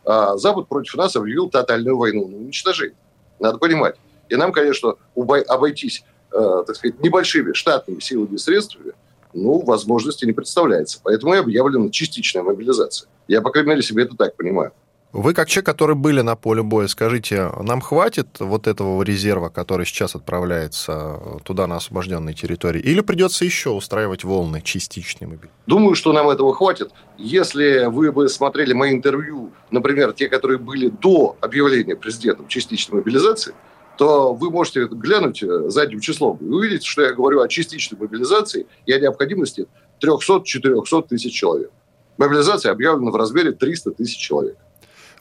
а 0.04 0.36
Запад 0.36 0.68
против 0.68 0.94
нас 0.96 1.14
объявил 1.16 1.48
тотальную 1.48 1.96
войну 1.96 2.26
на 2.26 2.36
уничтожение. 2.36 2.96
Надо 3.38 3.58
понимать. 3.58 3.96
И 4.28 4.36
нам, 4.36 4.52
конечно, 4.52 4.94
обойтись, 5.14 6.04
э, 6.32 6.64
так 6.66 6.76
сказать, 6.76 7.00
небольшими 7.00 7.52
штатными 7.52 8.00
силами 8.00 8.34
и 8.34 8.38
средствами– 8.38 8.92
ну, 9.34 9.60
возможности 9.60 10.24
не 10.24 10.32
представляется. 10.32 11.00
Поэтому 11.02 11.34
и 11.34 11.38
объявлена 11.38 11.90
частичная 11.90 12.42
мобилизация. 12.42 13.08
Я, 13.28 13.40
по 13.40 13.50
крайней 13.50 13.70
мере, 13.70 13.82
себе 13.82 14.04
это 14.04 14.16
так 14.16 14.36
понимаю. 14.36 14.72
Вы, 15.12 15.34
как 15.34 15.46
человек, 15.46 15.66
который 15.66 15.94
были 15.94 16.22
на 16.22 16.36
поле 16.36 16.62
боя, 16.62 16.86
скажите, 16.86 17.50
нам 17.60 17.82
хватит 17.82 18.28
вот 18.38 18.66
этого 18.66 19.02
резерва, 19.02 19.50
который 19.50 19.84
сейчас 19.84 20.14
отправляется 20.14 21.20
туда, 21.44 21.66
на 21.66 21.76
освобожденные 21.76 22.34
территории, 22.34 22.80
или 22.80 23.02
придется 23.02 23.44
еще 23.44 23.70
устраивать 23.70 24.24
волны 24.24 24.62
частичной 24.62 25.26
мобилизации? 25.26 25.62
Думаю, 25.66 25.96
что 25.96 26.14
нам 26.14 26.30
этого 26.30 26.54
хватит. 26.54 26.92
Если 27.18 27.84
вы 27.90 28.10
бы 28.10 28.26
смотрели 28.30 28.72
мои 28.72 28.94
интервью, 28.94 29.52
например, 29.70 30.14
те, 30.14 30.30
которые 30.30 30.58
были 30.58 30.88
до 30.88 31.36
объявления 31.42 31.94
президентом 31.94 32.48
частичной 32.48 33.00
мобилизации, 33.00 33.54
то 33.98 34.32
вы 34.32 34.50
можете 34.50 34.86
глянуть 34.86 35.42
э, 35.42 35.68
задним 35.68 36.00
числом 36.00 36.38
и 36.38 36.46
увидеть, 36.46 36.84
что 36.84 37.02
я 37.02 37.12
говорю 37.12 37.42
о 37.42 37.48
частичной 37.48 37.98
мобилизации 37.98 38.66
и 38.86 38.92
о 38.92 38.98
необходимости 38.98 39.66
300-400 40.02 41.08
тысяч 41.08 41.34
человек. 41.34 41.70
Мобилизация 42.18 42.72
объявлена 42.72 43.10
в 43.10 43.16
размере 43.16 43.52
300 43.52 43.92
тысяч 43.92 44.16
человек. 44.16 44.56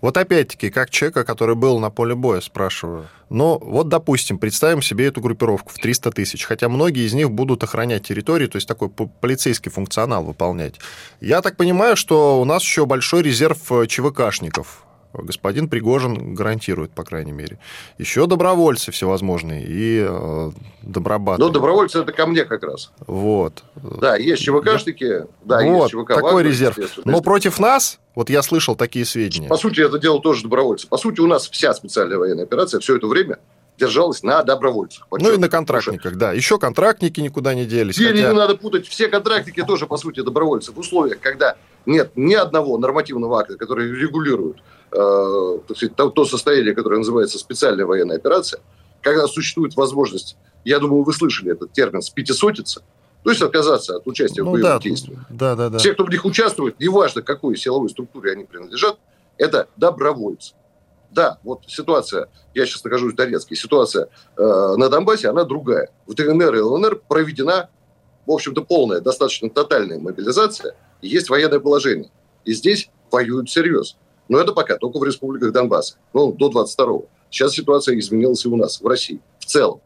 Вот 0.02 0.18
опять-таки, 0.18 0.72
как 0.72 0.90
человека, 0.90 1.24
который 1.24 1.56
был 1.56 1.78
на 1.80 1.92
поле 1.92 2.16
боя, 2.16 2.42
спрашиваю. 2.42 3.08
Но 3.30 3.60
ну, 3.62 3.72
вот, 3.72 3.88
допустим, 3.88 4.40
представим 4.40 4.82
себе 4.82 5.06
эту 5.06 5.22
группировку 5.22 5.72
в 5.72 5.76
300 5.76 6.12
тысяч, 6.12 6.44
хотя 6.44 6.70
многие 6.70 7.06
из 7.06 7.14
них 7.14 7.30
будут 7.30 7.64
охранять 7.64 8.08
территорию, 8.08 8.50
то 8.50 8.56
есть 8.56 8.68
такой 8.68 8.90
полицейский 8.90 9.72
функционал 9.72 10.24
выполнять. 10.24 10.80
Я 11.22 11.42
так 11.42 11.56
понимаю, 11.56 11.96
что 11.96 12.42
у 12.42 12.46
нас 12.46 12.64
еще 12.64 12.88
большой 12.88 13.22
резерв 13.22 13.72
э, 13.72 13.86
ЧВКшников 13.86 14.86
господин 15.14 15.68
Пригожин 15.70 16.34
гарантирует, 16.34 16.92
по 16.92 17.04
крайней 17.04 17.32
мере. 17.32 17.60
Еще 17.98 18.28
добровольцы 18.28 18.92
всевозможные 18.92 19.66
и 19.66 20.06
э, 20.08 20.52
добробаты. 20.82 21.42
Ну, 21.42 21.50
добровольцы 21.50 22.00
это 22.00 22.12
ко 22.12 22.26
мне 22.26 22.46
как 22.46 22.64
раз. 22.64 22.92
Вот. 23.08 23.64
Да, 23.76 24.16
есть 24.16 24.44
ЧВКшники, 24.44 25.26
да, 25.44 25.62
вот, 25.62 25.84
есть 25.84 25.92
ЧВК. 25.92 26.16
такой 26.16 26.34
Вагнер, 26.34 26.52
резерв. 26.52 26.78
Но 27.06 27.22
против 27.22 27.60
нас, 27.60 28.00
вот 28.16 28.30
я 28.30 28.42
слышал 28.42 28.76
такие 28.76 29.06
сведения. 29.06 29.48
По 29.48 29.58
сути, 29.58 29.82
это 29.82 30.00
дело 30.00 30.22
тоже 30.22 30.44
добровольцы. 30.44 30.88
По 30.88 30.98
сути, 30.98 31.20
у 31.20 31.28
нас 31.28 31.50
вся 31.50 31.74
специальная 31.74 32.18
военная 32.18 32.44
операция 32.46 32.80
все 32.80 32.96
это 32.98 33.08
время 33.08 33.40
держалась 33.78 34.22
на 34.22 34.44
добровольцах. 34.44 35.08
Ну 35.12 35.34
и 35.34 35.38
на 35.38 35.50
контрактниках, 35.50 36.16
да. 36.16 36.34
Еще 36.34 36.60
контрактники 36.60 37.20
никуда 37.20 37.54
не 37.54 37.66
делись. 37.66 37.98
Хотя- 37.98 38.12
не 38.12 38.34
надо 38.34 38.56
путать. 38.56 38.88
Все 38.88 39.08
контрактники 39.08 39.64
тоже, 39.64 39.88
по 39.88 39.98
сути, 39.98 40.22
добровольцы. 40.22 40.72
В 40.72 40.78
условиях, 40.78 41.20
когда 41.20 41.56
нет 41.86 42.12
ни 42.16 42.36
одного 42.36 42.78
нормативного 42.78 43.40
акта, 43.40 43.58
который 43.58 43.92
регулирует 43.92 44.58
так 44.92 45.78
сказать, 45.78 45.96
то, 45.96 46.10
то 46.10 46.26
состояние, 46.26 46.76
которое 46.76 46.98
называется 46.98 47.40
специальная 47.40 47.86
военная 47.86 48.18
операция, 48.18 48.62
когда 49.02 49.28
существует 49.28 49.76
возможность, 49.76 50.38
я 50.66 50.80
думаю, 50.80 51.04
вы 51.04 51.14
слышали 51.14 51.52
этот 51.54 51.72
термин, 51.74 52.02
спятисотиться, 52.02 52.84
то 53.24 53.30
есть 53.30 53.42
отказаться 53.42 53.98
от 53.98 54.08
участия 54.08 54.42
в 54.42 54.46
Ну 54.46 54.52
боевых 54.54 54.72
да, 54.72 54.80
действиях. 54.80 55.20
да, 55.30 55.56
да, 55.56 55.70
да. 55.70 55.78
Все, 55.78 55.94
кто 55.94 56.04
в 56.04 56.10
них 56.10 56.26
участвует, 56.26 56.80
неважно, 56.80 57.22
какой 57.22 57.56
силовой 57.56 57.90
структуре 57.90 58.34
они 58.34 58.44
принадлежат, 58.46 58.98
это 59.38 59.68
добровольцы. 59.78 60.54
Да, 61.12 61.40
вот 61.44 61.64
ситуация, 61.68 62.30
я 62.54 62.66
сейчас 62.66 62.84
нахожусь 62.84 63.14
в 63.14 63.16
Донецке, 63.16 63.56
ситуация 63.56 64.08
э, 64.38 64.42
на 64.78 64.88
Донбассе, 64.88 65.28
она 65.30 65.44
другая. 65.44 65.90
В 66.08 66.14
ДНР 66.14 66.56
и 66.56 66.60
ЛНР 66.60 67.02
проведена, 67.08 67.70
в 68.26 68.32
общем-то, 68.32 68.62
полная, 68.64 69.02
достаточно 69.02 69.50
тотальная 69.50 70.00
мобилизация, 70.00 70.76
и 71.02 71.10
есть 71.10 71.30
военное 71.30 71.60
положение. 71.60 72.12
И 72.46 72.54
здесь 72.54 72.90
воюют 73.12 73.50
всерьез. 73.50 73.98
Но 74.28 74.40
это 74.40 74.54
пока 74.54 74.78
только 74.78 74.98
в 74.98 75.04
республиках 75.04 75.52
Донбасса, 75.52 75.96
ну, 76.14 76.32
до 76.32 76.50
22-го. 76.50 77.06
Сейчас 77.30 77.54
ситуация 77.54 77.98
изменилась 77.98 78.46
и 78.46 78.48
у 78.48 78.56
нас, 78.56 78.82
в 78.82 78.88
России, 78.88 79.20
в 79.40 79.46
целом. 79.46 79.82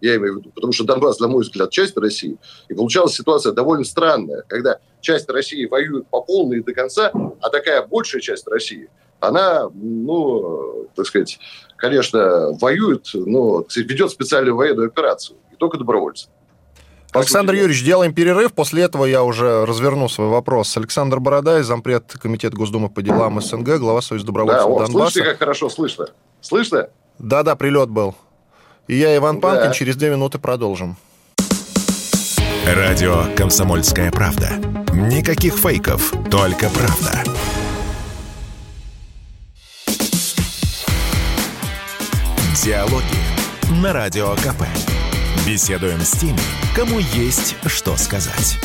Я 0.00 0.16
имею 0.16 0.34
в 0.34 0.38
виду, 0.38 0.50
потому 0.54 0.72
что 0.72 0.84
Донбасс, 0.84 1.20
на 1.20 1.28
мой 1.28 1.42
взгляд, 1.42 1.70
часть 1.70 1.96
России. 1.96 2.38
И 2.68 2.74
получалась 2.74 3.14
ситуация 3.14 3.52
довольно 3.52 3.84
странная, 3.84 4.44
когда 4.48 4.78
часть 5.00 5.28
России 5.28 5.66
воюет 5.66 6.06
по 6.08 6.22
полной 6.22 6.58
и 6.58 6.62
до 6.62 6.72
конца, 6.72 7.12
а 7.40 7.50
такая 7.50 7.86
большая 7.86 8.20
часть 8.20 8.46
России, 8.48 8.88
она, 9.20 9.68
ну, 9.74 10.88
так 10.94 11.06
сказать, 11.06 11.38
конечно, 11.76 12.52
воюет, 12.60 13.10
но 13.12 13.64
ведет 13.76 14.10
специальную 14.10 14.56
военную 14.56 14.88
операцию. 14.88 15.36
И 15.52 15.56
только 15.56 15.76
добровольцы. 15.76 16.28
Александр. 17.12 17.54
Юрьевич, 17.54 17.84
делаем 17.84 18.14
перерыв. 18.14 18.52
После 18.52 18.82
этого 18.84 19.04
я 19.04 19.22
уже 19.24 19.66
разверну 19.66 20.08
свой 20.08 20.28
вопрос. 20.28 20.76
Александр 20.76 21.18
Бородай, 21.18 21.62
зампред 21.62 22.12
Комитета 22.20 22.56
Госдумы 22.56 22.88
по 22.88 23.02
делам 23.02 23.40
СНГ, 23.40 23.78
глава 23.78 24.00
Союза 24.00 24.26
Да, 24.26 24.28
добровольцев 24.28 24.64
вот, 24.66 24.78
Донбасса. 24.86 25.12
слышите, 25.12 25.24
как 25.30 25.38
хорошо 25.38 25.68
слышно? 25.70 26.06
Слышно? 26.40 26.88
Да-да, 27.18 27.56
прилет 27.56 27.90
был. 27.90 28.14
И 28.86 28.96
я, 28.96 29.16
Иван 29.16 29.40
Да. 29.40 29.48
Панкин, 29.48 29.72
через 29.72 29.96
две 29.96 30.10
минуты 30.10 30.38
продолжим. 30.38 30.96
Радио 32.66 33.24
«Комсомольская 33.36 34.10
правда». 34.12 34.50
Никаких 34.92 35.54
фейков, 35.54 36.12
только 36.30 36.68
правда. 36.70 37.24
Диалоги 42.62 43.04
на 43.82 43.92
Радио 43.92 44.34
КП. 44.36 44.62
Беседуем 45.46 46.00
с 46.00 46.12
теми, 46.12 46.38
кому 46.76 46.98
есть 46.98 47.56
что 47.66 47.96
сказать. 47.96 48.58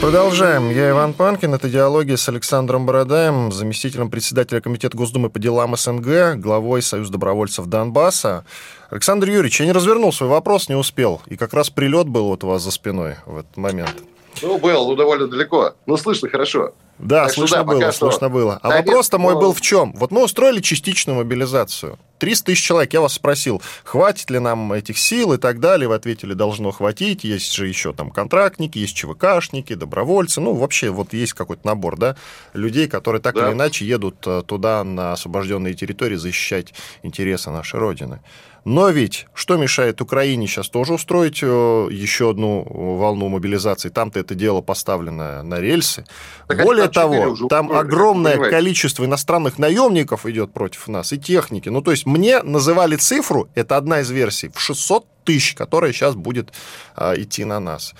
Продолжаем. 0.00 0.70
Я 0.70 0.90
Иван 0.90 1.12
Панкин. 1.12 1.54
Это 1.54 1.68
диалоги 1.68 2.14
с 2.14 2.26
Александром 2.28 2.86
Бородаем, 2.86 3.52
заместителем 3.52 4.10
председателя 4.10 4.62
Комитета 4.62 4.96
Госдумы 4.96 5.28
по 5.28 5.38
делам 5.38 5.76
СНГ, 5.76 6.36
главой 6.36 6.80
Союза 6.80 7.12
добровольцев 7.12 7.66
Донбасса. 7.66 8.46
Александр 8.90 9.28
Юрьевич, 9.28 9.60
я 9.60 9.66
не 9.66 9.72
развернул 9.72 10.12
свой 10.12 10.30
вопрос, 10.30 10.70
не 10.70 10.74
успел. 10.74 11.20
И 11.26 11.36
как 11.36 11.52
раз 11.52 11.68
прилет 11.68 12.08
был 12.08 12.28
вот 12.28 12.44
у 12.44 12.48
вас 12.48 12.62
за 12.62 12.70
спиной 12.70 13.16
в 13.26 13.38
этот 13.38 13.56
момент. 13.56 13.94
Ну, 14.42 14.58
был, 14.58 14.88
ну, 14.88 14.96
довольно 14.96 15.26
далеко. 15.28 15.74
Ну, 15.86 15.96
слышно 15.96 16.28
хорошо. 16.28 16.72
Да, 16.98 17.24
Так 17.24 17.32
что 17.32 17.40
слышно 17.40 17.56
да, 17.58 17.64
было, 17.64 17.92
что. 17.92 18.10
слышно 18.10 18.28
было. 18.28 18.58
А 18.62 18.68
Да 18.68 18.76
вопрос-то 18.78 19.18
мой 19.18 19.34
ну- 19.34 19.40
был 19.40 19.52
в 19.52 19.60
чем? 19.60 19.92
Вот 19.96 20.10
мы 20.12 20.22
устроили 20.24 20.60
частичную 20.60 21.16
мобилизацию. 21.18 21.98
300 22.18 22.46
тысяч 22.46 22.62
человек. 22.62 22.92
Я 22.92 23.00
вас 23.00 23.14
спросил, 23.14 23.60
хватит 23.82 24.30
ли 24.30 24.38
нам 24.38 24.72
этих 24.72 24.96
сил 24.98 25.32
и 25.32 25.36
так 25.36 25.58
далее. 25.58 25.88
Вы 25.88 25.96
ответили, 25.96 26.32
должно 26.34 26.70
хватить. 26.70 27.24
Есть 27.24 27.52
же 27.52 27.66
еще 27.66 27.92
там 27.92 28.10
контрактники, 28.10 28.78
есть 28.78 28.94
ЧВКшники, 28.96 29.74
добровольцы. 29.74 30.40
Ну, 30.40 30.54
вообще, 30.54 30.90
вот 30.90 31.12
есть 31.12 31.32
какой-то 31.34 31.66
набор, 31.66 31.96
да, 31.98 32.16
людей, 32.52 32.86
которые 32.88 33.20
так 33.20 33.34
Да. 33.34 33.48
или 33.48 33.54
иначе 33.54 33.84
едут 33.84 34.24
э, 34.26 34.42
туда, 34.46 34.84
на 34.84 35.12
освобожденные 35.12 35.74
территории, 35.74 36.16
защищать 36.16 36.72
интересы 37.02 37.50
нашей 37.50 37.80
Родины. 37.80 38.20
Но 38.64 38.88
ведь 38.88 39.26
что 39.34 39.56
мешает 39.56 40.00
Украине 40.00 40.46
сейчас 40.46 40.70
тоже 40.70 40.94
устроить 40.94 41.40
э, 41.42 41.46
еще 41.90 42.30
одну 42.30 42.64
волну 42.64 43.28
мобилизации? 43.28 43.90
Там-то 43.90 44.20
это 44.20 44.34
дело 44.34 44.62
поставлено 44.62 45.42
на 45.42 45.60
рельсы. 45.60 46.06
Так 46.48 46.62
Более 46.62 46.88
того, 46.88 47.36
там 47.48 47.66
устроили, 47.66 47.72
вы 47.72 47.78
огромное 47.78 48.32
понимаете. 48.32 48.56
количество 48.56 49.04
иностранных 49.04 49.58
наемников 49.58 50.24
идет 50.24 50.52
против 50.52 50.88
нас 50.88 51.12
и 51.12 51.18
техники. 51.18 51.68
Ну, 51.68 51.82
то 51.82 51.90
есть 51.90 52.06
мне 52.06 52.42
называли 52.42 52.96
цифру, 52.96 53.48
это 53.54 53.76
одна 53.76 54.00
из 54.00 54.10
версий, 54.10 54.48
в 54.48 54.58
600 54.58 55.06
тысяч, 55.24 55.54
которая 55.54 55.92
сейчас 55.92 56.14
будет 56.14 56.52
а, 56.96 57.14
идти 57.14 57.44
на 57.44 57.60
нас. 57.60 57.92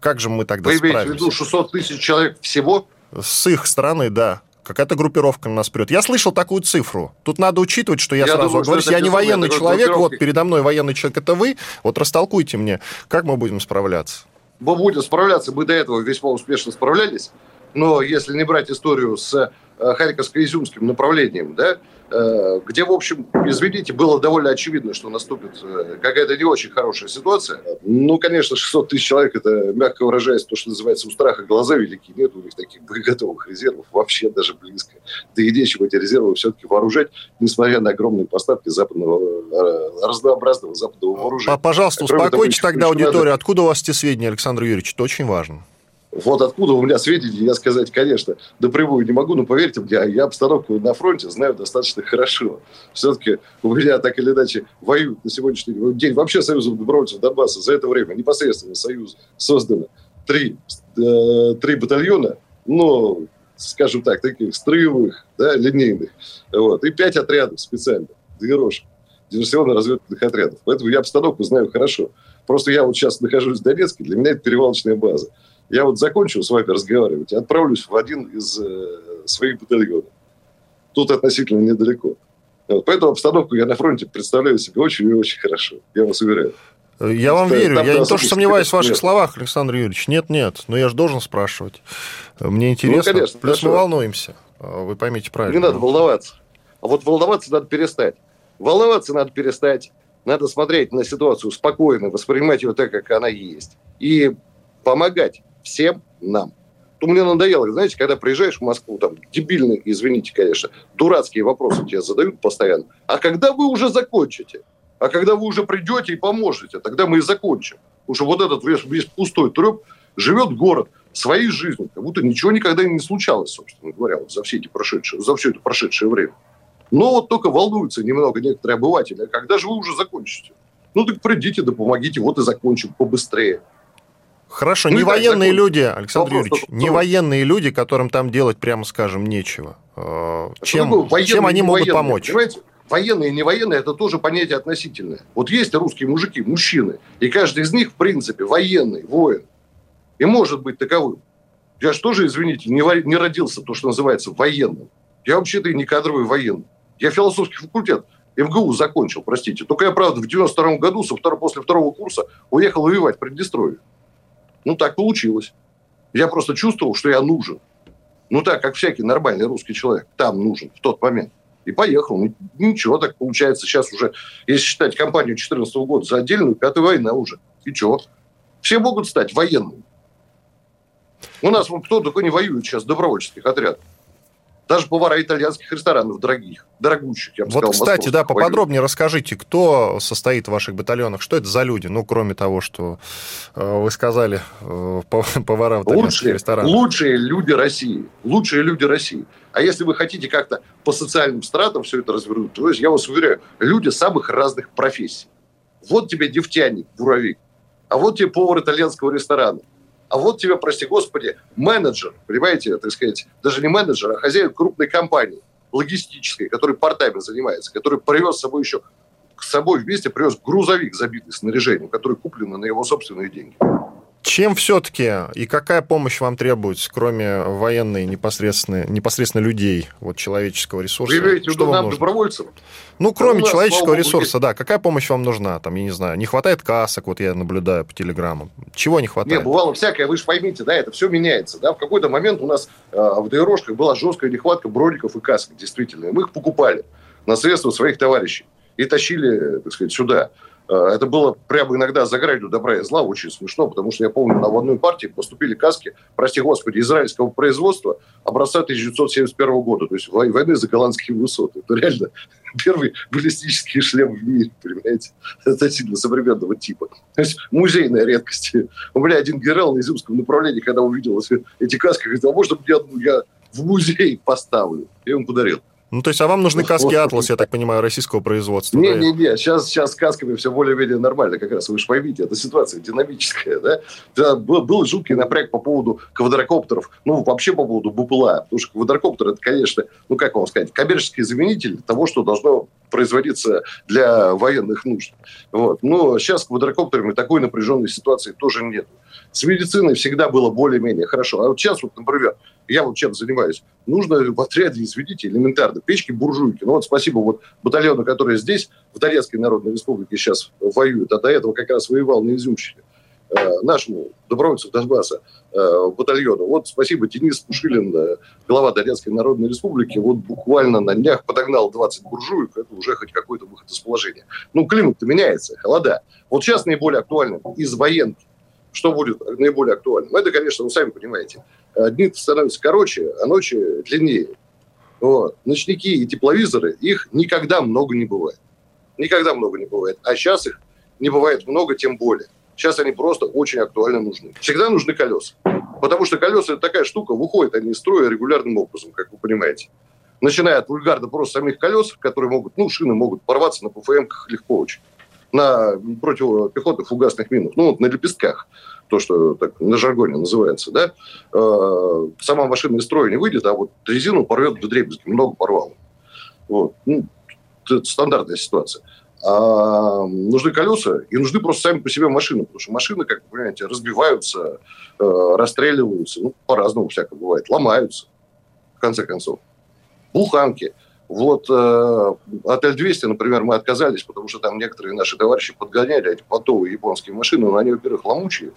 Как 0.00 0.20
же 0.20 0.28
мы 0.28 0.44
тогда 0.44 0.68
Вы 0.68 0.76
имеете 0.78 0.86
в 0.86 0.90
справимся? 0.90 1.14
виду 1.14 1.30
600 1.30 1.72
тысяч 1.72 2.00
человек 2.00 2.38
всего? 2.42 2.88
С 3.18 3.46
их 3.46 3.66
стороны, 3.66 4.10
да. 4.10 4.42
Какая-то 4.70 4.94
группировка 4.94 5.48
на 5.48 5.56
нас 5.56 5.68
прет. 5.68 5.90
Я 5.90 6.00
слышал 6.00 6.30
такую 6.30 6.62
цифру. 6.62 7.12
Тут 7.24 7.40
надо 7.40 7.60
учитывать, 7.60 7.98
что 7.98 8.14
я, 8.14 8.24
Я 8.24 8.36
сразу 8.36 8.58
оговорюсь, 8.58 8.84
это 8.86 8.92
я 8.94 9.00
не 9.00 9.10
военный 9.10 9.48
человек, 9.48 9.96
вот 9.96 10.16
передо 10.16 10.44
мной 10.44 10.62
военный 10.62 10.94
человек, 10.94 11.18
это 11.18 11.34
вы. 11.34 11.56
Вот 11.82 11.98
растолкуйте 11.98 12.56
мне, 12.56 12.78
как 13.08 13.24
мы 13.24 13.36
будем 13.36 13.58
справляться. 13.58 14.26
Мы 14.60 14.76
будем 14.76 15.02
справляться, 15.02 15.50
мы 15.50 15.64
до 15.64 15.72
этого 15.72 15.98
весьма 15.98 16.30
успешно 16.30 16.70
справлялись. 16.70 17.32
Но 17.74 18.00
если 18.00 18.36
не 18.36 18.44
брать 18.44 18.70
историю 18.70 19.16
с 19.16 19.50
Харьковско-Изюмским 19.80 20.84
направлением, 20.84 21.54
да, 21.54 21.78
э, 22.10 22.60
где, 22.66 22.84
в 22.84 22.90
общем, 22.92 23.26
извините, 23.46 23.92
было 23.92 24.20
довольно 24.20 24.50
очевидно, 24.50 24.94
что 24.94 25.08
наступит 25.10 25.52
э, 25.62 25.96
какая-то 26.02 26.36
не 26.36 26.44
очень 26.44 26.70
хорошая 26.70 27.08
ситуация. 27.08 27.60
Ну, 27.82 28.18
конечно, 28.18 28.56
600 28.56 28.88
тысяч 28.88 29.04
человек, 29.06 29.36
это, 29.36 29.72
мягко 29.72 30.04
выражаясь, 30.04 30.44
то, 30.44 30.56
что 30.56 30.70
называется, 30.70 31.08
у 31.08 31.10
страха 31.10 31.42
глаза 31.44 31.76
велики. 31.76 32.12
Нет 32.16 32.34
у 32.34 32.40
них 32.40 32.54
таких 32.54 32.82
боеготовых 32.82 33.48
резервов 33.48 33.86
вообще 33.92 34.30
даже 34.30 34.54
близко. 34.54 34.92
Да 35.36 35.42
и 35.42 35.50
нечего 35.50 35.84
эти 35.86 35.96
резервы 35.96 36.34
все-таки 36.34 36.66
вооружать, 36.66 37.08
несмотря 37.38 37.80
на 37.80 37.90
огромные 37.90 38.26
поставки 38.26 38.68
западного, 38.68 39.20
э, 39.52 40.06
разнообразного 40.06 40.74
западного 40.74 41.16
вооружения. 41.16 41.58
Пожалуйста, 41.58 42.06
Кроме 42.06 42.24
успокойте 42.24 42.60
тогда 42.60 42.86
еще 42.86 42.94
надо- 42.94 43.04
аудиторию. 43.06 43.34
Откуда 43.34 43.62
у 43.62 43.66
вас 43.66 43.82
эти 43.82 43.92
сведения, 43.92 44.28
Александр 44.28 44.62
Юрьевич? 44.64 44.94
Это 44.94 45.02
очень 45.02 45.26
важно. 45.26 45.64
Вот 46.12 46.42
откуда 46.42 46.72
у 46.72 46.82
меня 46.82 46.98
сведения, 46.98 47.46
я 47.46 47.54
сказать, 47.54 47.92
конечно, 47.92 48.34
напрямую 48.58 49.06
не 49.06 49.12
могу, 49.12 49.36
но 49.36 49.46
поверьте 49.46 49.80
мне, 49.80 49.96
я 50.12 50.24
обстановку 50.24 50.80
на 50.80 50.92
фронте 50.92 51.30
знаю 51.30 51.54
достаточно 51.54 52.02
хорошо. 52.02 52.60
Все-таки 52.92 53.38
у 53.62 53.74
меня 53.74 53.98
так 53.98 54.18
или 54.18 54.32
иначе 54.32 54.64
воюют 54.80 55.24
на 55.24 55.30
сегодняшний 55.30 55.74
день. 55.94 56.14
Вообще 56.14 56.42
Союзом 56.42 56.76
добровольцев 56.76 57.20
Донбасса 57.20 57.60
за 57.60 57.74
это 57.74 57.86
время 57.86 58.14
непосредственно 58.14 58.74
Союз 58.74 59.16
создано 59.36 59.86
три, 60.26 60.56
э, 60.96 61.54
три 61.60 61.76
батальона, 61.76 62.38
ну, 62.66 63.28
скажем 63.56 64.02
так, 64.02 64.20
таких 64.20 64.54
строевых, 64.54 65.26
да, 65.38 65.54
линейных, 65.54 66.10
вот, 66.52 66.84
и 66.84 66.90
пять 66.90 67.16
отрядов 67.16 67.60
специальных, 67.60 68.10
ДГРОшек, 68.40 68.84
диверсионно-разведывательных 69.30 70.22
отрядов. 70.22 70.58
Поэтому 70.64 70.90
я 70.90 70.98
обстановку 70.98 71.44
знаю 71.44 71.70
хорошо. 71.70 72.10
Просто 72.46 72.72
я 72.72 72.84
вот 72.84 72.96
сейчас 72.96 73.20
нахожусь 73.20 73.60
в 73.60 73.62
Донецке, 73.62 74.02
для 74.02 74.16
меня 74.16 74.32
это 74.32 74.40
перевалочная 74.40 74.96
база. 74.96 75.28
Я 75.70 75.84
вот 75.84 75.98
закончу 75.98 76.42
с 76.42 76.50
вами 76.50 76.66
разговаривать 76.66 77.32
и 77.32 77.36
отправлюсь 77.36 77.86
в 77.88 77.94
один 77.96 78.24
из 78.24 78.58
э, 78.60 78.98
своих 79.24 79.60
батальонов. 79.60 80.04
Тут 80.92 81.10
относительно 81.12 81.60
недалеко. 81.60 82.16
Вот, 82.68 82.84
поэтому 82.84 83.12
обстановку 83.12 83.54
я 83.54 83.66
на 83.66 83.76
фронте 83.76 84.06
представляю 84.06 84.58
себе 84.58 84.82
очень 84.82 85.08
и 85.08 85.12
очень 85.14 85.40
хорошо. 85.40 85.76
Я 85.94 86.04
вас 86.04 86.20
уверяю. 86.22 86.54
Я 87.00 87.32
вам 87.34 87.48
Там- 87.48 87.58
верю. 87.58 87.76
там 87.76 87.86
Я 87.86 87.98
не 87.98 88.04
то, 88.04 88.18
что 88.18 88.28
сомневаюсь 88.28 88.68
в 88.68 88.72
ваших 88.72 88.90
нет. 88.90 88.98
словах, 88.98 89.38
Александр 89.38 89.74
Юрьевич. 89.74 90.06
Нет, 90.08 90.28
нет. 90.28 90.64
Но 90.68 90.76
я 90.76 90.88
же 90.88 90.94
должен 90.94 91.20
спрашивать. 91.20 91.82
Мне 92.40 92.72
интересно. 92.72 93.12
Ну, 93.12 93.18
конечно, 93.18 93.40
Плюс 93.40 93.62
мы 93.62 93.70
хорошо. 93.70 93.78
волнуемся. 93.80 94.34
А, 94.58 94.84
Вы 94.84 94.96
поймите 94.96 95.30
правильно. 95.30 95.56
Не 95.56 95.62
надо 95.62 95.78
волноваться. 95.78 96.34
А 96.80 96.88
вот 96.88 97.04
волноваться 97.04 97.50
надо 97.52 97.66
перестать. 97.66 98.16
Волноваться 98.58 99.14
надо 99.14 99.30
перестать. 99.30 99.92
Надо 100.26 100.46
смотреть 100.48 100.92
на 100.92 101.02
ситуацию 101.04 101.50
спокойно, 101.52 102.10
воспринимать 102.10 102.62
ее 102.62 102.74
так, 102.74 102.90
как 102.90 103.10
она 103.12 103.28
есть. 103.28 103.78
И 103.98 104.32
помогать 104.84 105.42
всем 105.62 106.02
нам. 106.20 106.52
То 106.98 107.06
мне 107.06 107.24
надоело, 107.24 107.70
знаете, 107.72 107.96
когда 107.96 108.16
приезжаешь 108.16 108.58
в 108.58 108.60
Москву, 108.60 108.98
там 108.98 109.16
дебильные, 109.32 109.80
извините, 109.84 110.32
конечно, 110.34 110.70
дурацкие 110.96 111.44
вопросы 111.44 111.86
тебе 111.86 112.02
задают 112.02 112.40
постоянно. 112.40 112.84
А 113.06 113.16
когда 113.16 113.52
вы 113.52 113.66
уже 113.68 113.88
закончите? 113.88 114.62
А 114.98 115.08
когда 115.08 115.34
вы 115.34 115.46
уже 115.46 115.64
придете 115.64 116.12
и 116.12 116.16
поможете, 116.16 116.78
тогда 116.78 117.06
мы 117.06 117.18
и 117.18 117.20
закончим. 117.22 117.78
Потому 118.06 118.14
что 118.14 118.26
вот 118.26 118.42
этот 118.42 118.64
весь, 118.64 118.84
весь 118.84 119.06
пустой 119.06 119.50
треп 119.50 119.80
живет 120.16 120.54
город 120.54 120.88
своей 121.12 121.48
жизнью, 121.48 121.88
как 121.94 122.02
будто 122.02 122.22
ничего 122.22 122.52
никогда 122.52 122.84
не 122.84 122.98
случалось, 122.98 123.50
собственно 123.50 123.92
говоря, 123.92 124.18
вот 124.18 124.30
за 124.30 124.42
все 124.42 124.58
эти 124.58 124.68
прошедшие, 124.68 125.22
за 125.22 125.34
все 125.36 125.50
это 125.50 125.60
прошедшее 125.60 126.10
время. 126.10 126.34
Но 126.90 127.12
вот 127.12 127.28
только 127.28 127.50
волнуются 127.50 128.02
немного 128.02 128.40
некоторые 128.40 128.76
обыватели. 128.76 129.22
А 129.22 129.26
когда 129.26 129.58
же 129.58 129.68
вы 129.68 129.76
уже 129.76 129.94
закончите? 129.96 130.52
Ну 130.94 131.04
так 131.04 131.20
придите, 131.20 131.62
да 131.62 131.72
помогите, 131.72 132.20
вот 132.20 132.38
и 132.38 132.42
закончим 132.42 132.92
побыстрее. 132.92 133.62
Хорошо, 134.50 134.88
ну, 134.90 134.96
не 134.98 135.04
военные 135.04 135.52
люди, 135.52 135.78
Александр 135.78 136.34
Вопрос 136.34 136.46
Юрьевич, 136.46 136.68
не 136.68 136.90
военные 136.90 137.44
люди, 137.44 137.70
которым 137.70 138.10
там 138.10 138.30
делать, 138.30 138.58
прямо 138.58 138.84
скажем, 138.84 139.24
нечего. 139.24 139.76
А 139.96 140.52
чем, 140.62 140.90
военные, 140.90 141.26
чем 141.26 141.46
они 141.46 141.62
могут 141.62 141.82
военные, 141.82 141.94
помочь? 141.94 142.26
Понимаете? 142.26 142.60
Военные 142.88 143.28
и 143.28 143.32
не 143.32 143.44
военные– 143.44 143.78
это 143.80 143.94
тоже 143.94 144.18
понятие 144.18 144.56
относительное. 144.56 145.20
Вот 145.36 145.50
есть 145.50 145.72
русские 145.74 146.08
мужики, 146.08 146.42
мужчины, 146.42 146.98
и 147.20 147.28
каждый 147.28 147.62
из 147.62 147.72
них, 147.72 147.90
в 147.90 147.94
принципе, 147.94 148.44
военный, 148.44 149.04
воин. 149.04 149.44
И 150.18 150.24
может 150.24 150.62
быть 150.62 150.78
таковым. 150.78 151.22
Я 151.80 151.92
же 151.92 152.00
тоже, 152.00 152.26
извините, 152.26 152.68
не, 152.68 152.82
не 153.06 153.16
родился, 153.16 153.62
то, 153.62 153.74
что 153.74 153.86
называется, 153.86 154.32
военным. 154.32 154.90
Я 155.24 155.36
вообще-то 155.36 155.68
и 155.68 155.74
не 155.74 155.84
кадровый 155.84 156.24
военный. 156.24 156.66
Я 156.98 157.12
философский 157.12 157.56
факультет 157.56 158.04
МГУ 158.36 158.72
закончил, 158.72 159.22
простите. 159.22 159.64
Только 159.64 159.84
я, 159.84 159.92
правда, 159.92 160.20
в 160.20 160.26
92 160.26 160.78
году, 160.78 161.04
со 161.04 161.14
второго, 161.14 161.38
после 161.38 161.62
второго 161.62 161.92
курса, 161.92 162.24
уехал 162.50 162.82
воевать 162.82 163.16
в 163.16 163.18
Приднестровье. 163.20 163.78
Ну, 164.64 164.76
так 164.76 164.96
получилось. 164.96 165.52
Я 166.12 166.28
просто 166.28 166.54
чувствовал, 166.54 166.94
что 166.94 167.08
я 167.10 167.20
нужен. 167.20 167.60
Ну, 168.30 168.42
так, 168.42 168.62
как 168.62 168.74
всякий 168.74 169.02
нормальный 169.02 169.46
русский 169.46 169.74
человек. 169.74 170.06
Там 170.16 170.42
нужен 170.42 170.70
в 170.74 170.80
тот 170.80 171.00
момент. 171.02 171.32
И 171.64 171.72
поехал. 171.72 172.16
Ну, 172.16 172.34
ничего, 172.58 172.98
так 172.98 173.16
получается. 173.16 173.66
Сейчас 173.66 173.92
уже, 173.92 174.12
если 174.46 174.64
считать 174.64 174.96
кампанию 174.96 175.36
2014 175.36 175.76
года 175.76 176.04
за 176.04 176.16
отдельную, 176.18 176.54
пятая 176.54 176.82
война 176.82 177.12
уже. 177.12 177.38
И 177.64 177.74
что? 177.74 178.00
Все 178.60 178.78
могут 178.78 179.08
стать 179.08 179.34
военными. 179.34 179.82
У 181.42 181.50
нас 181.50 181.68
вот 181.68 181.84
кто 181.84 182.00
только 182.00 182.20
не 182.20 182.30
воюет 182.30 182.64
сейчас 182.64 182.84
добровольческих 182.84 183.44
отрядах. 183.44 183.80
Даже 184.70 184.86
повара 184.86 185.20
итальянских 185.20 185.72
ресторанов 185.72 186.20
дорогих, 186.20 186.64
дорогущих, 186.78 187.36
я 187.36 187.44
бы 187.44 187.50
вот, 187.50 187.64
сказал. 187.64 187.72
кстати, 187.72 188.08
да, 188.08 188.22
поподробнее 188.22 188.78
воюют. 188.78 188.84
расскажите, 188.84 189.34
кто 189.34 189.98
состоит 189.98 190.46
в 190.46 190.52
ваших 190.52 190.76
батальонах, 190.76 191.22
что 191.22 191.36
это 191.36 191.48
за 191.48 191.64
люди, 191.64 191.88
ну, 191.88 192.04
кроме 192.04 192.34
того, 192.34 192.60
что 192.60 193.00
э, 193.56 193.80
вы 193.82 193.90
сказали, 193.90 194.40
э, 194.60 195.02
повара 195.44 195.80
в 195.80 195.82
итальянских 195.82 196.04
лучшие, 196.04 196.34
ресторанах. 196.34 196.70
Лучшие 196.70 197.16
люди 197.16 197.50
России, 197.50 198.04
лучшие 198.22 198.62
люди 198.62 198.84
России. 198.84 199.24
А 199.50 199.60
если 199.60 199.82
вы 199.82 199.96
хотите 199.96 200.28
как-то 200.28 200.62
по 200.84 200.92
социальным 200.92 201.42
стратам 201.42 201.82
все 201.82 201.98
это 201.98 202.12
развернуть, 202.12 202.52
то 202.52 202.68
есть, 202.68 202.78
я 202.80 202.90
вас 202.90 203.08
уверяю, 203.08 203.40
люди 203.58 203.88
самых 203.88 204.28
разных 204.28 204.70
профессий. 204.70 205.26
Вот 205.88 206.08
тебе 206.08 206.28
нефтяник, 206.28 206.86
буровик, 206.96 207.38
а 207.88 207.96
вот 207.96 208.18
тебе 208.18 208.28
повар 208.28 208.60
итальянского 208.60 209.10
ресторана, 209.10 209.58
а 210.10 210.18
вот 210.18 210.40
тебе, 210.40 210.56
прости 210.56 210.86
господи, 210.86 211.38
менеджер, 211.56 212.12
понимаете, 212.26 212.76
так 212.78 212.90
сказать, 212.90 213.26
даже 213.42 213.62
не 213.62 213.68
менеджер, 213.68 214.10
а 214.10 214.16
хозяин 214.16 214.52
крупной 214.52 214.88
компании, 214.88 215.40
логистической, 215.72 216.48
который 216.48 216.76
портами 216.76 217.20
занимается, 217.20 217.72
который 217.72 218.00
привез 218.00 218.36
с 218.36 218.40
собой 218.40 218.62
еще 218.62 218.82
с 219.38 219.48
собой 219.48 219.80
вместе 219.80 220.10
привез 220.10 220.36
грузовик, 220.36 220.94
забитый 220.94 221.32
снаряжением, 221.32 221.88
который 221.88 222.16
куплен 222.16 222.50
на 222.50 222.64
его 222.66 222.84
собственные 222.84 223.30
деньги. 223.30 223.56
Чем 224.22 224.54
все-таки 224.54 225.10
и 225.34 225.46
какая 225.46 225.80
помощь 225.80 226.20
вам 226.20 226.36
требуется, 226.36 226.90
кроме 226.92 227.40
военной 227.42 228.04
непосредственно, 228.04 228.86
непосредственно 228.86 229.42
людей, 229.42 229.88
вот 230.00 230.16
человеческого 230.16 230.82
ресурса? 230.82 231.14
Вы 231.14 231.26
имеете 231.26 231.50
в 231.50 231.54
виду 231.54 231.70
нам, 231.70 231.88
добровольцам? 231.88 232.48
Ну, 232.98 233.14
кроме 233.14 233.40
нас, 233.40 233.50
человеческого 233.50 233.94
ресурса, 233.94 234.36
есть. 234.36 234.42
да. 234.42 234.52
Какая 234.52 234.78
помощь 234.78 235.08
вам 235.08 235.22
нужна? 235.22 235.58
Там, 235.58 235.74
я 235.76 235.84
не 235.84 235.90
знаю, 235.90 236.18
не 236.18 236.26
хватает 236.26 236.60
касок, 236.60 237.06
вот 237.06 237.18
я 237.18 237.34
наблюдаю 237.34 237.86
по 237.86 237.94
телеграммам. 237.94 238.50
Чего 238.74 239.00
не 239.00 239.06
хватает? 239.06 239.38
Не, 239.38 239.42
бывало 239.42 239.72
всякое, 239.72 240.06
вы 240.06 240.18
же 240.18 240.24
поймите, 240.24 240.64
да, 240.64 240.74
это 240.74 240.90
все 240.90 241.08
меняется. 241.08 241.58
Да? 241.58 241.72
В 241.72 241.78
какой-то 241.78 242.10
момент 242.10 242.42
у 242.42 242.46
нас 242.46 242.68
э, 242.92 242.98
в 242.98 243.26
ДРОшках 243.30 243.74
была 243.74 243.94
жесткая 243.94 244.30
нехватка 244.30 244.68
бродиков 244.68 245.16
и 245.16 245.20
касок, 245.20 245.56
действительно. 245.56 246.12
Мы 246.12 246.22
их 246.22 246.32
покупали 246.32 246.84
на 247.24 247.36
средства 247.36 247.70
своих 247.70 247.96
товарищей 247.96 248.44
и 248.76 248.84
тащили, 248.84 249.60
так 249.60 249.72
сказать, 249.72 249.92
сюда. 249.92 250.30
Э, 250.70 250.90
это 250.94 251.06
было 251.06 251.36
прямо 251.48 251.74
иногда 251.76 252.06
за 252.06 252.18
гранью 252.18 252.48
добра 252.48 252.78
и 252.78 252.82
зла, 252.82 253.02
очень 253.02 253.30
смешно, 253.30 253.68
потому 253.68 253.90
что 253.90 254.04
я 254.04 254.10
помню, 254.10 254.38
на 254.38 254.46
одной 254.46 254.78
партии 254.78 255.08
поступили 255.08 255.54
каски, 255.54 255.94
прости 256.14 256.40
господи, 256.40 256.78
израильского 256.78 257.28
производства 257.30 257.98
образца 258.22 258.60
1971 258.60 259.60
года, 259.62 259.88
то 259.88 259.96
есть 259.96 260.08
войны 260.08 260.54
за 260.54 260.68
голландские 260.68 261.16
высоты. 261.16 261.58
Это 261.58 261.74
реально 261.74 262.10
первый 262.64 262.92
баллистический 263.10 263.80
шлем 263.80 264.14
в 264.14 264.22
мире, 264.22 264.52
понимаете, 264.62 265.10
относительно 265.44 265.96
современного 265.96 266.54
типа. 266.54 266.86
То 267.16 267.22
есть 267.22 267.36
музейная 267.50 268.04
редкость. 268.04 268.54
У 268.94 269.04
меня 269.04 269.16
один 269.16 269.40
генерал 269.40 269.74
на 269.74 269.80
Изюмском 269.80 270.16
направлении, 270.16 270.60
когда 270.60 270.82
увидел 270.82 271.20
эти 271.58 271.76
каски, 271.78 272.04
говорит, 272.04 272.24
а 272.24 272.32
можно 272.32 272.56
мне 272.64 272.76
одну 272.76 272.98
я 273.00 273.22
в 273.52 273.64
музей 273.64 274.20
поставлю? 274.24 274.86
Я 275.04 275.14
ему 275.14 275.26
подарил. 275.26 275.60
Ну, 275.90 276.02
то 276.02 276.08
есть, 276.08 276.20
а 276.20 276.28
вам 276.28 276.42
нужны 276.42 276.62
каски 276.62 276.94
Атлас, 276.94 277.30
я 277.30 277.36
так 277.36 277.50
понимаю, 277.50 277.80
российского 277.80 278.20
производства? 278.20 278.78
Не-не-не, 278.78 279.36
сейчас, 279.36 279.66
сейчас 279.66 279.92
с 279.92 279.94
касками 279.96 280.36
все 280.36 280.52
более-менее 280.52 280.98
нормально 280.98 281.38
как 281.38 281.50
раз. 281.50 281.68
Вы 281.68 281.78
же 281.78 281.86
поймите, 281.86 282.22
это 282.22 282.36
ситуация 282.36 282.80
динамическая, 282.80 283.58
да? 283.58 283.80
да 284.14 284.36
был, 284.36 284.62
был 284.62 284.84
жуткий 284.86 285.16
напряг 285.16 285.50
по 285.50 285.58
поводу 285.58 286.00
квадрокоптеров, 286.12 286.90
ну, 287.04 287.24
вообще 287.24 287.52
по 287.52 287.66
поводу 287.66 287.90
БПЛА, 287.90 288.42
потому 288.42 288.60
что 288.60 288.72
квадрокоптер, 288.72 289.28
это, 289.28 289.38
конечно, 289.40 289.84
ну, 290.08 290.16
как 290.16 290.34
вам 290.36 290.46
сказать, 290.46 290.72
коммерческий 290.72 291.22
заменитель 291.22 291.78
того, 291.82 292.06
что 292.06 292.22
должно 292.22 292.68
производиться 292.90 293.62
для 293.88 294.34
военных 294.34 294.84
нужд. 294.84 295.12
Вот. 295.52 295.82
Но 295.82 296.18
сейчас 296.18 296.42
с 296.42 296.46
квадрокоптерами 296.46 297.12
такой 297.12 297.40
напряженной 297.40 297.88
ситуации 297.88 298.32
тоже 298.32 298.64
нет. 298.64 298.86
С 299.32 299.44
медициной 299.44 299.94
всегда 299.94 300.28
было 300.28 300.50
более-менее 300.50 301.06
хорошо. 301.06 301.42
А 301.42 301.48
вот 301.48 301.58
сейчас, 301.58 301.82
вот, 301.82 301.96
например, 301.96 302.36
я 302.70 302.84
вот 302.84 302.96
чем 302.96 303.14
занимаюсь, 303.14 303.62
нужно 303.86 304.20
в 304.32 304.40
отряде, 304.40 304.82
извините, 304.82 305.28
элементарно, 305.28 305.80
печки-буржуйки. 305.80 306.64
Ну 306.64 306.72
вот 306.72 306.84
спасибо 306.84 307.18
вот 307.18 307.40
батальону, 307.62 308.04
который 308.04 308.36
здесь, 308.38 308.70
в 308.94 308.98
Донецкой 308.98 309.40
Народной 309.40 309.72
Республике 309.72 310.16
сейчас 310.16 310.52
воюет, 310.60 311.12
а 311.12 311.20
до 311.20 311.28
этого 311.28 311.52
как 311.52 311.68
раз 311.70 311.90
воевал 311.90 312.22
на 312.22 312.34
Изюмщине 312.36 312.82
э, 313.30 313.60
нашему 313.62 314.12
добровольцев 314.28 314.70
Донбасса 314.70 315.20
э, 315.52 315.90
батальону. 315.96 316.46
Вот 316.46 316.68
спасибо, 316.68 317.08
Денис 317.08 317.40
Пушилин, 317.40 317.92
э, 317.96 318.16
глава 318.46 318.70
Донецкой 318.70 319.12
Народной 319.12 319.48
Республики, 319.48 319.98
вот 319.98 320.18
буквально 320.18 320.78
на 320.78 320.94
днях 320.94 321.24
подогнал 321.24 321.72
20 321.72 322.04
буржуек, 322.04 322.56
это 322.56 322.72
уже 322.72 322.94
хоть 322.94 323.10
какой-то 323.10 323.46
выход 323.46 323.68
из 323.68 323.80
положения. 323.80 324.26
Ну, 324.54 324.66
климат-то 324.66 325.06
меняется, 325.06 325.56
холода. 325.58 326.02
Вот 326.28 326.44
сейчас 326.44 326.66
наиболее 326.66 327.00
актуально 327.00 327.40
из 327.56 327.74
военки 327.74 328.29
что 328.72 328.92
будет 328.92 329.20
наиболее 329.38 329.74
актуальным? 329.74 330.14
Это, 330.14 330.30
конечно, 330.30 330.64
вы 330.64 330.70
сами 330.70 330.90
понимаете. 330.90 331.44
Дни 331.76 332.12
становятся 332.14 332.60
короче, 332.60 333.12
а 333.22 333.26
ночи 333.26 333.82
длиннее. 333.82 334.28
Вот. 335.00 335.36
Ночники 335.44 335.88
и 335.88 336.06
тепловизоры, 336.06 336.76
их 336.80 337.08
никогда 337.12 337.60
много 337.62 337.96
не 337.96 338.04
бывает. 338.04 338.38
Никогда 338.98 339.34
много 339.34 339.58
не 339.58 339.66
бывает. 339.66 339.98
А 340.02 340.14
сейчас 340.14 340.46
их 340.46 340.60
не 340.98 341.08
бывает 341.08 341.46
много, 341.46 341.74
тем 341.74 341.96
более. 341.96 342.28
Сейчас 342.56 342.78
они 342.78 342.92
просто 342.92 343.24
очень 343.24 343.60
актуально 343.60 344.00
нужны. 344.00 344.34
Всегда 344.40 344.68
нужны 344.68 344.92
колеса. 344.92 345.34
Потому 345.80 346.04
что 346.04 346.18
колеса– 346.18 346.52
это 346.54 346.60
такая 346.60 346.84
штука, 346.84 347.14
выходят 347.14 347.54
они 347.54 347.70
из 347.70 347.78
строя 347.78 348.10
регулярным 348.10 348.58
образом, 348.58 348.92
как 348.92 349.10
вы 349.10 349.16
понимаете. 349.16 349.70
Начиная 350.20 350.58
от 350.58 350.68
вульгарно 350.68 351.08
просто 351.08 351.38
самих 351.38 351.58
колес, 351.58 351.94
которые 351.98 352.30
могут, 352.30 352.58
ну, 352.58 352.68
шины 352.68 352.92
могут 352.92 353.22
порваться 353.22 353.64
на 353.64 353.70
ПФМ-ках 353.70 354.26
легко 354.28 354.58
очень 354.58 354.82
на 355.32 355.72
противопехотных 356.00 356.88
фугасных 356.88 357.30
минах, 357.30 357.52
ну, 357.56 357.70
вот 357.70 357.80
на 357.80 357.86
лепестках, 357.86 358.46
то, 358.88 358.98
что 358.98 359.34
так 359.34 359.60
на 359.60 359.76
жаргоне 359.76 360.16
называется, 360.16 360.72
да, 360.72 360.92
э, 361.32 362.08
сама 362.20 362.46
машина 362.46 362.78
из 362.78 362.84
строя 362.84 363.10
не 363.10 363.16
выйдет, 363.16 363.46
а 363.46 363.52
вот 363.52 363.70
резину 363.86 364.24
порвет 364.24 364.60
до 364.60 364.68
дребезги, 364.68 365.02
много 365.08 365.36
порвало. 365.36 365.72
Вот. 366.48 366.74
Ну, 366.86 367.06
это 367.64 367.84
стандартная 367.84 368.36
ситуация. 368.36 368.82
А 369.22 370.06
нужны 370.06 370.50
колеса 370.50 371.02
и 371.10 371.16
нужны 371.16 371.40
просто 371.40 371.68
сами 371.68 371.80
по 371.80 371.90
себе 371.90 372.08
машины, 372.08 372.40
потому 372.40 372.58
что 372.58 372.72
машины, 372.72 373.04
как 373.04 373.22
вы 373.24 373.30
понимаете, 373.30 373.66
разбиваются, 373.66 374.60
э, 374.98 375.34
расстреливаются, 375.36 376.20
ну, 376.22 376.34
по-разному 376.46 376.88
всякое 376.88 377.16
бывает, 377.16 377.48
ломаются, 377.48 378.06
в 378.76 378.80
конце 378.80 379.04
концов. 379.04 379.38
Буханки– 380.12 380.74
вот 381.10 381.50
э, 381.50 382.14
от 382.44 382.64
Л-200, 382.64 383.08
например, 383.08 383.42
мы 383.42 383.56
отказались, 383.56 384.04
потому 384.04 384.28
что 384.28 384.38
там 384.38 384.58
некоторые 384.58 384.94
наши 384.94 385.16
товарищи 385.16 385.52
подгоняли 385.58 386.12
эти 386.12 386.22
потовые 386.26 386.72
японские 386.72 387.16
машины, 387.16 387.48
но 387.48 387.56
они, 387.56 387.72
во-первых, 387.72 388.04
ломучие, 388.04 388.52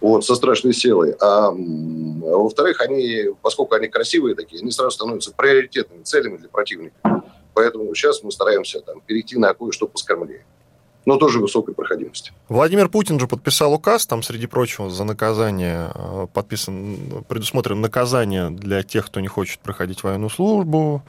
вот, 0.00 0.24
со 0.24 0.36
страшной 0.36 0.72
силой. 0.72 1.16
А, 1.20 1.48
а 1.48 1.52
во-вторых, 1.52 2.80
они, 2.80 3.30
поскольку 3.42 3.74
они 3.74 3.88
красивые 3.88 4.36
такие, 4.36 4.62
они 4.62 4.70
сразу 4.70 4.92
становятся 4.92 5.32
приоритетными 5.32 6.04
целями 6.04 6.36
для 6.36 6.48
противника. 6.48 7.24
Поэтому 7.54 7.92
сейчас 7.96 8.22
мы 8.22 8.30
стараемся 8.30 8.80
там, 8.82 9.00
перейти 9.00 9.36
на 9.36 9.52
кое-что 9.52 9.88
поскромнее 9.88 10.44
но 11.06 11.16
тоже 11.16 11.40
высокой 11.40 11.74
проходимости. 11.74 12.30
Владимир 12.50 12.90
Путин 12.90 13.18
же 13.18 13.26
подписал 13.26 13.72
указ, 13.72 14.06
там, 14.06 14.22
среди 14.22 14.46
прочего, 14.46 14.90
за 14.90 15.04
наказание 15.04 15.90
э, 15.94 16.26
подписан, 16.32 17.24
предусмотрено 17.26 17.80
наказание 17.80 18.50
для 18.50 18.82
тех, 18.82 19.06
кто 19.06 19.20
не 19.20 19.26
хочет 19.26 19.60
проходить 19.60 20.02
военную 20.02 20.28
службу, 20.28 21.02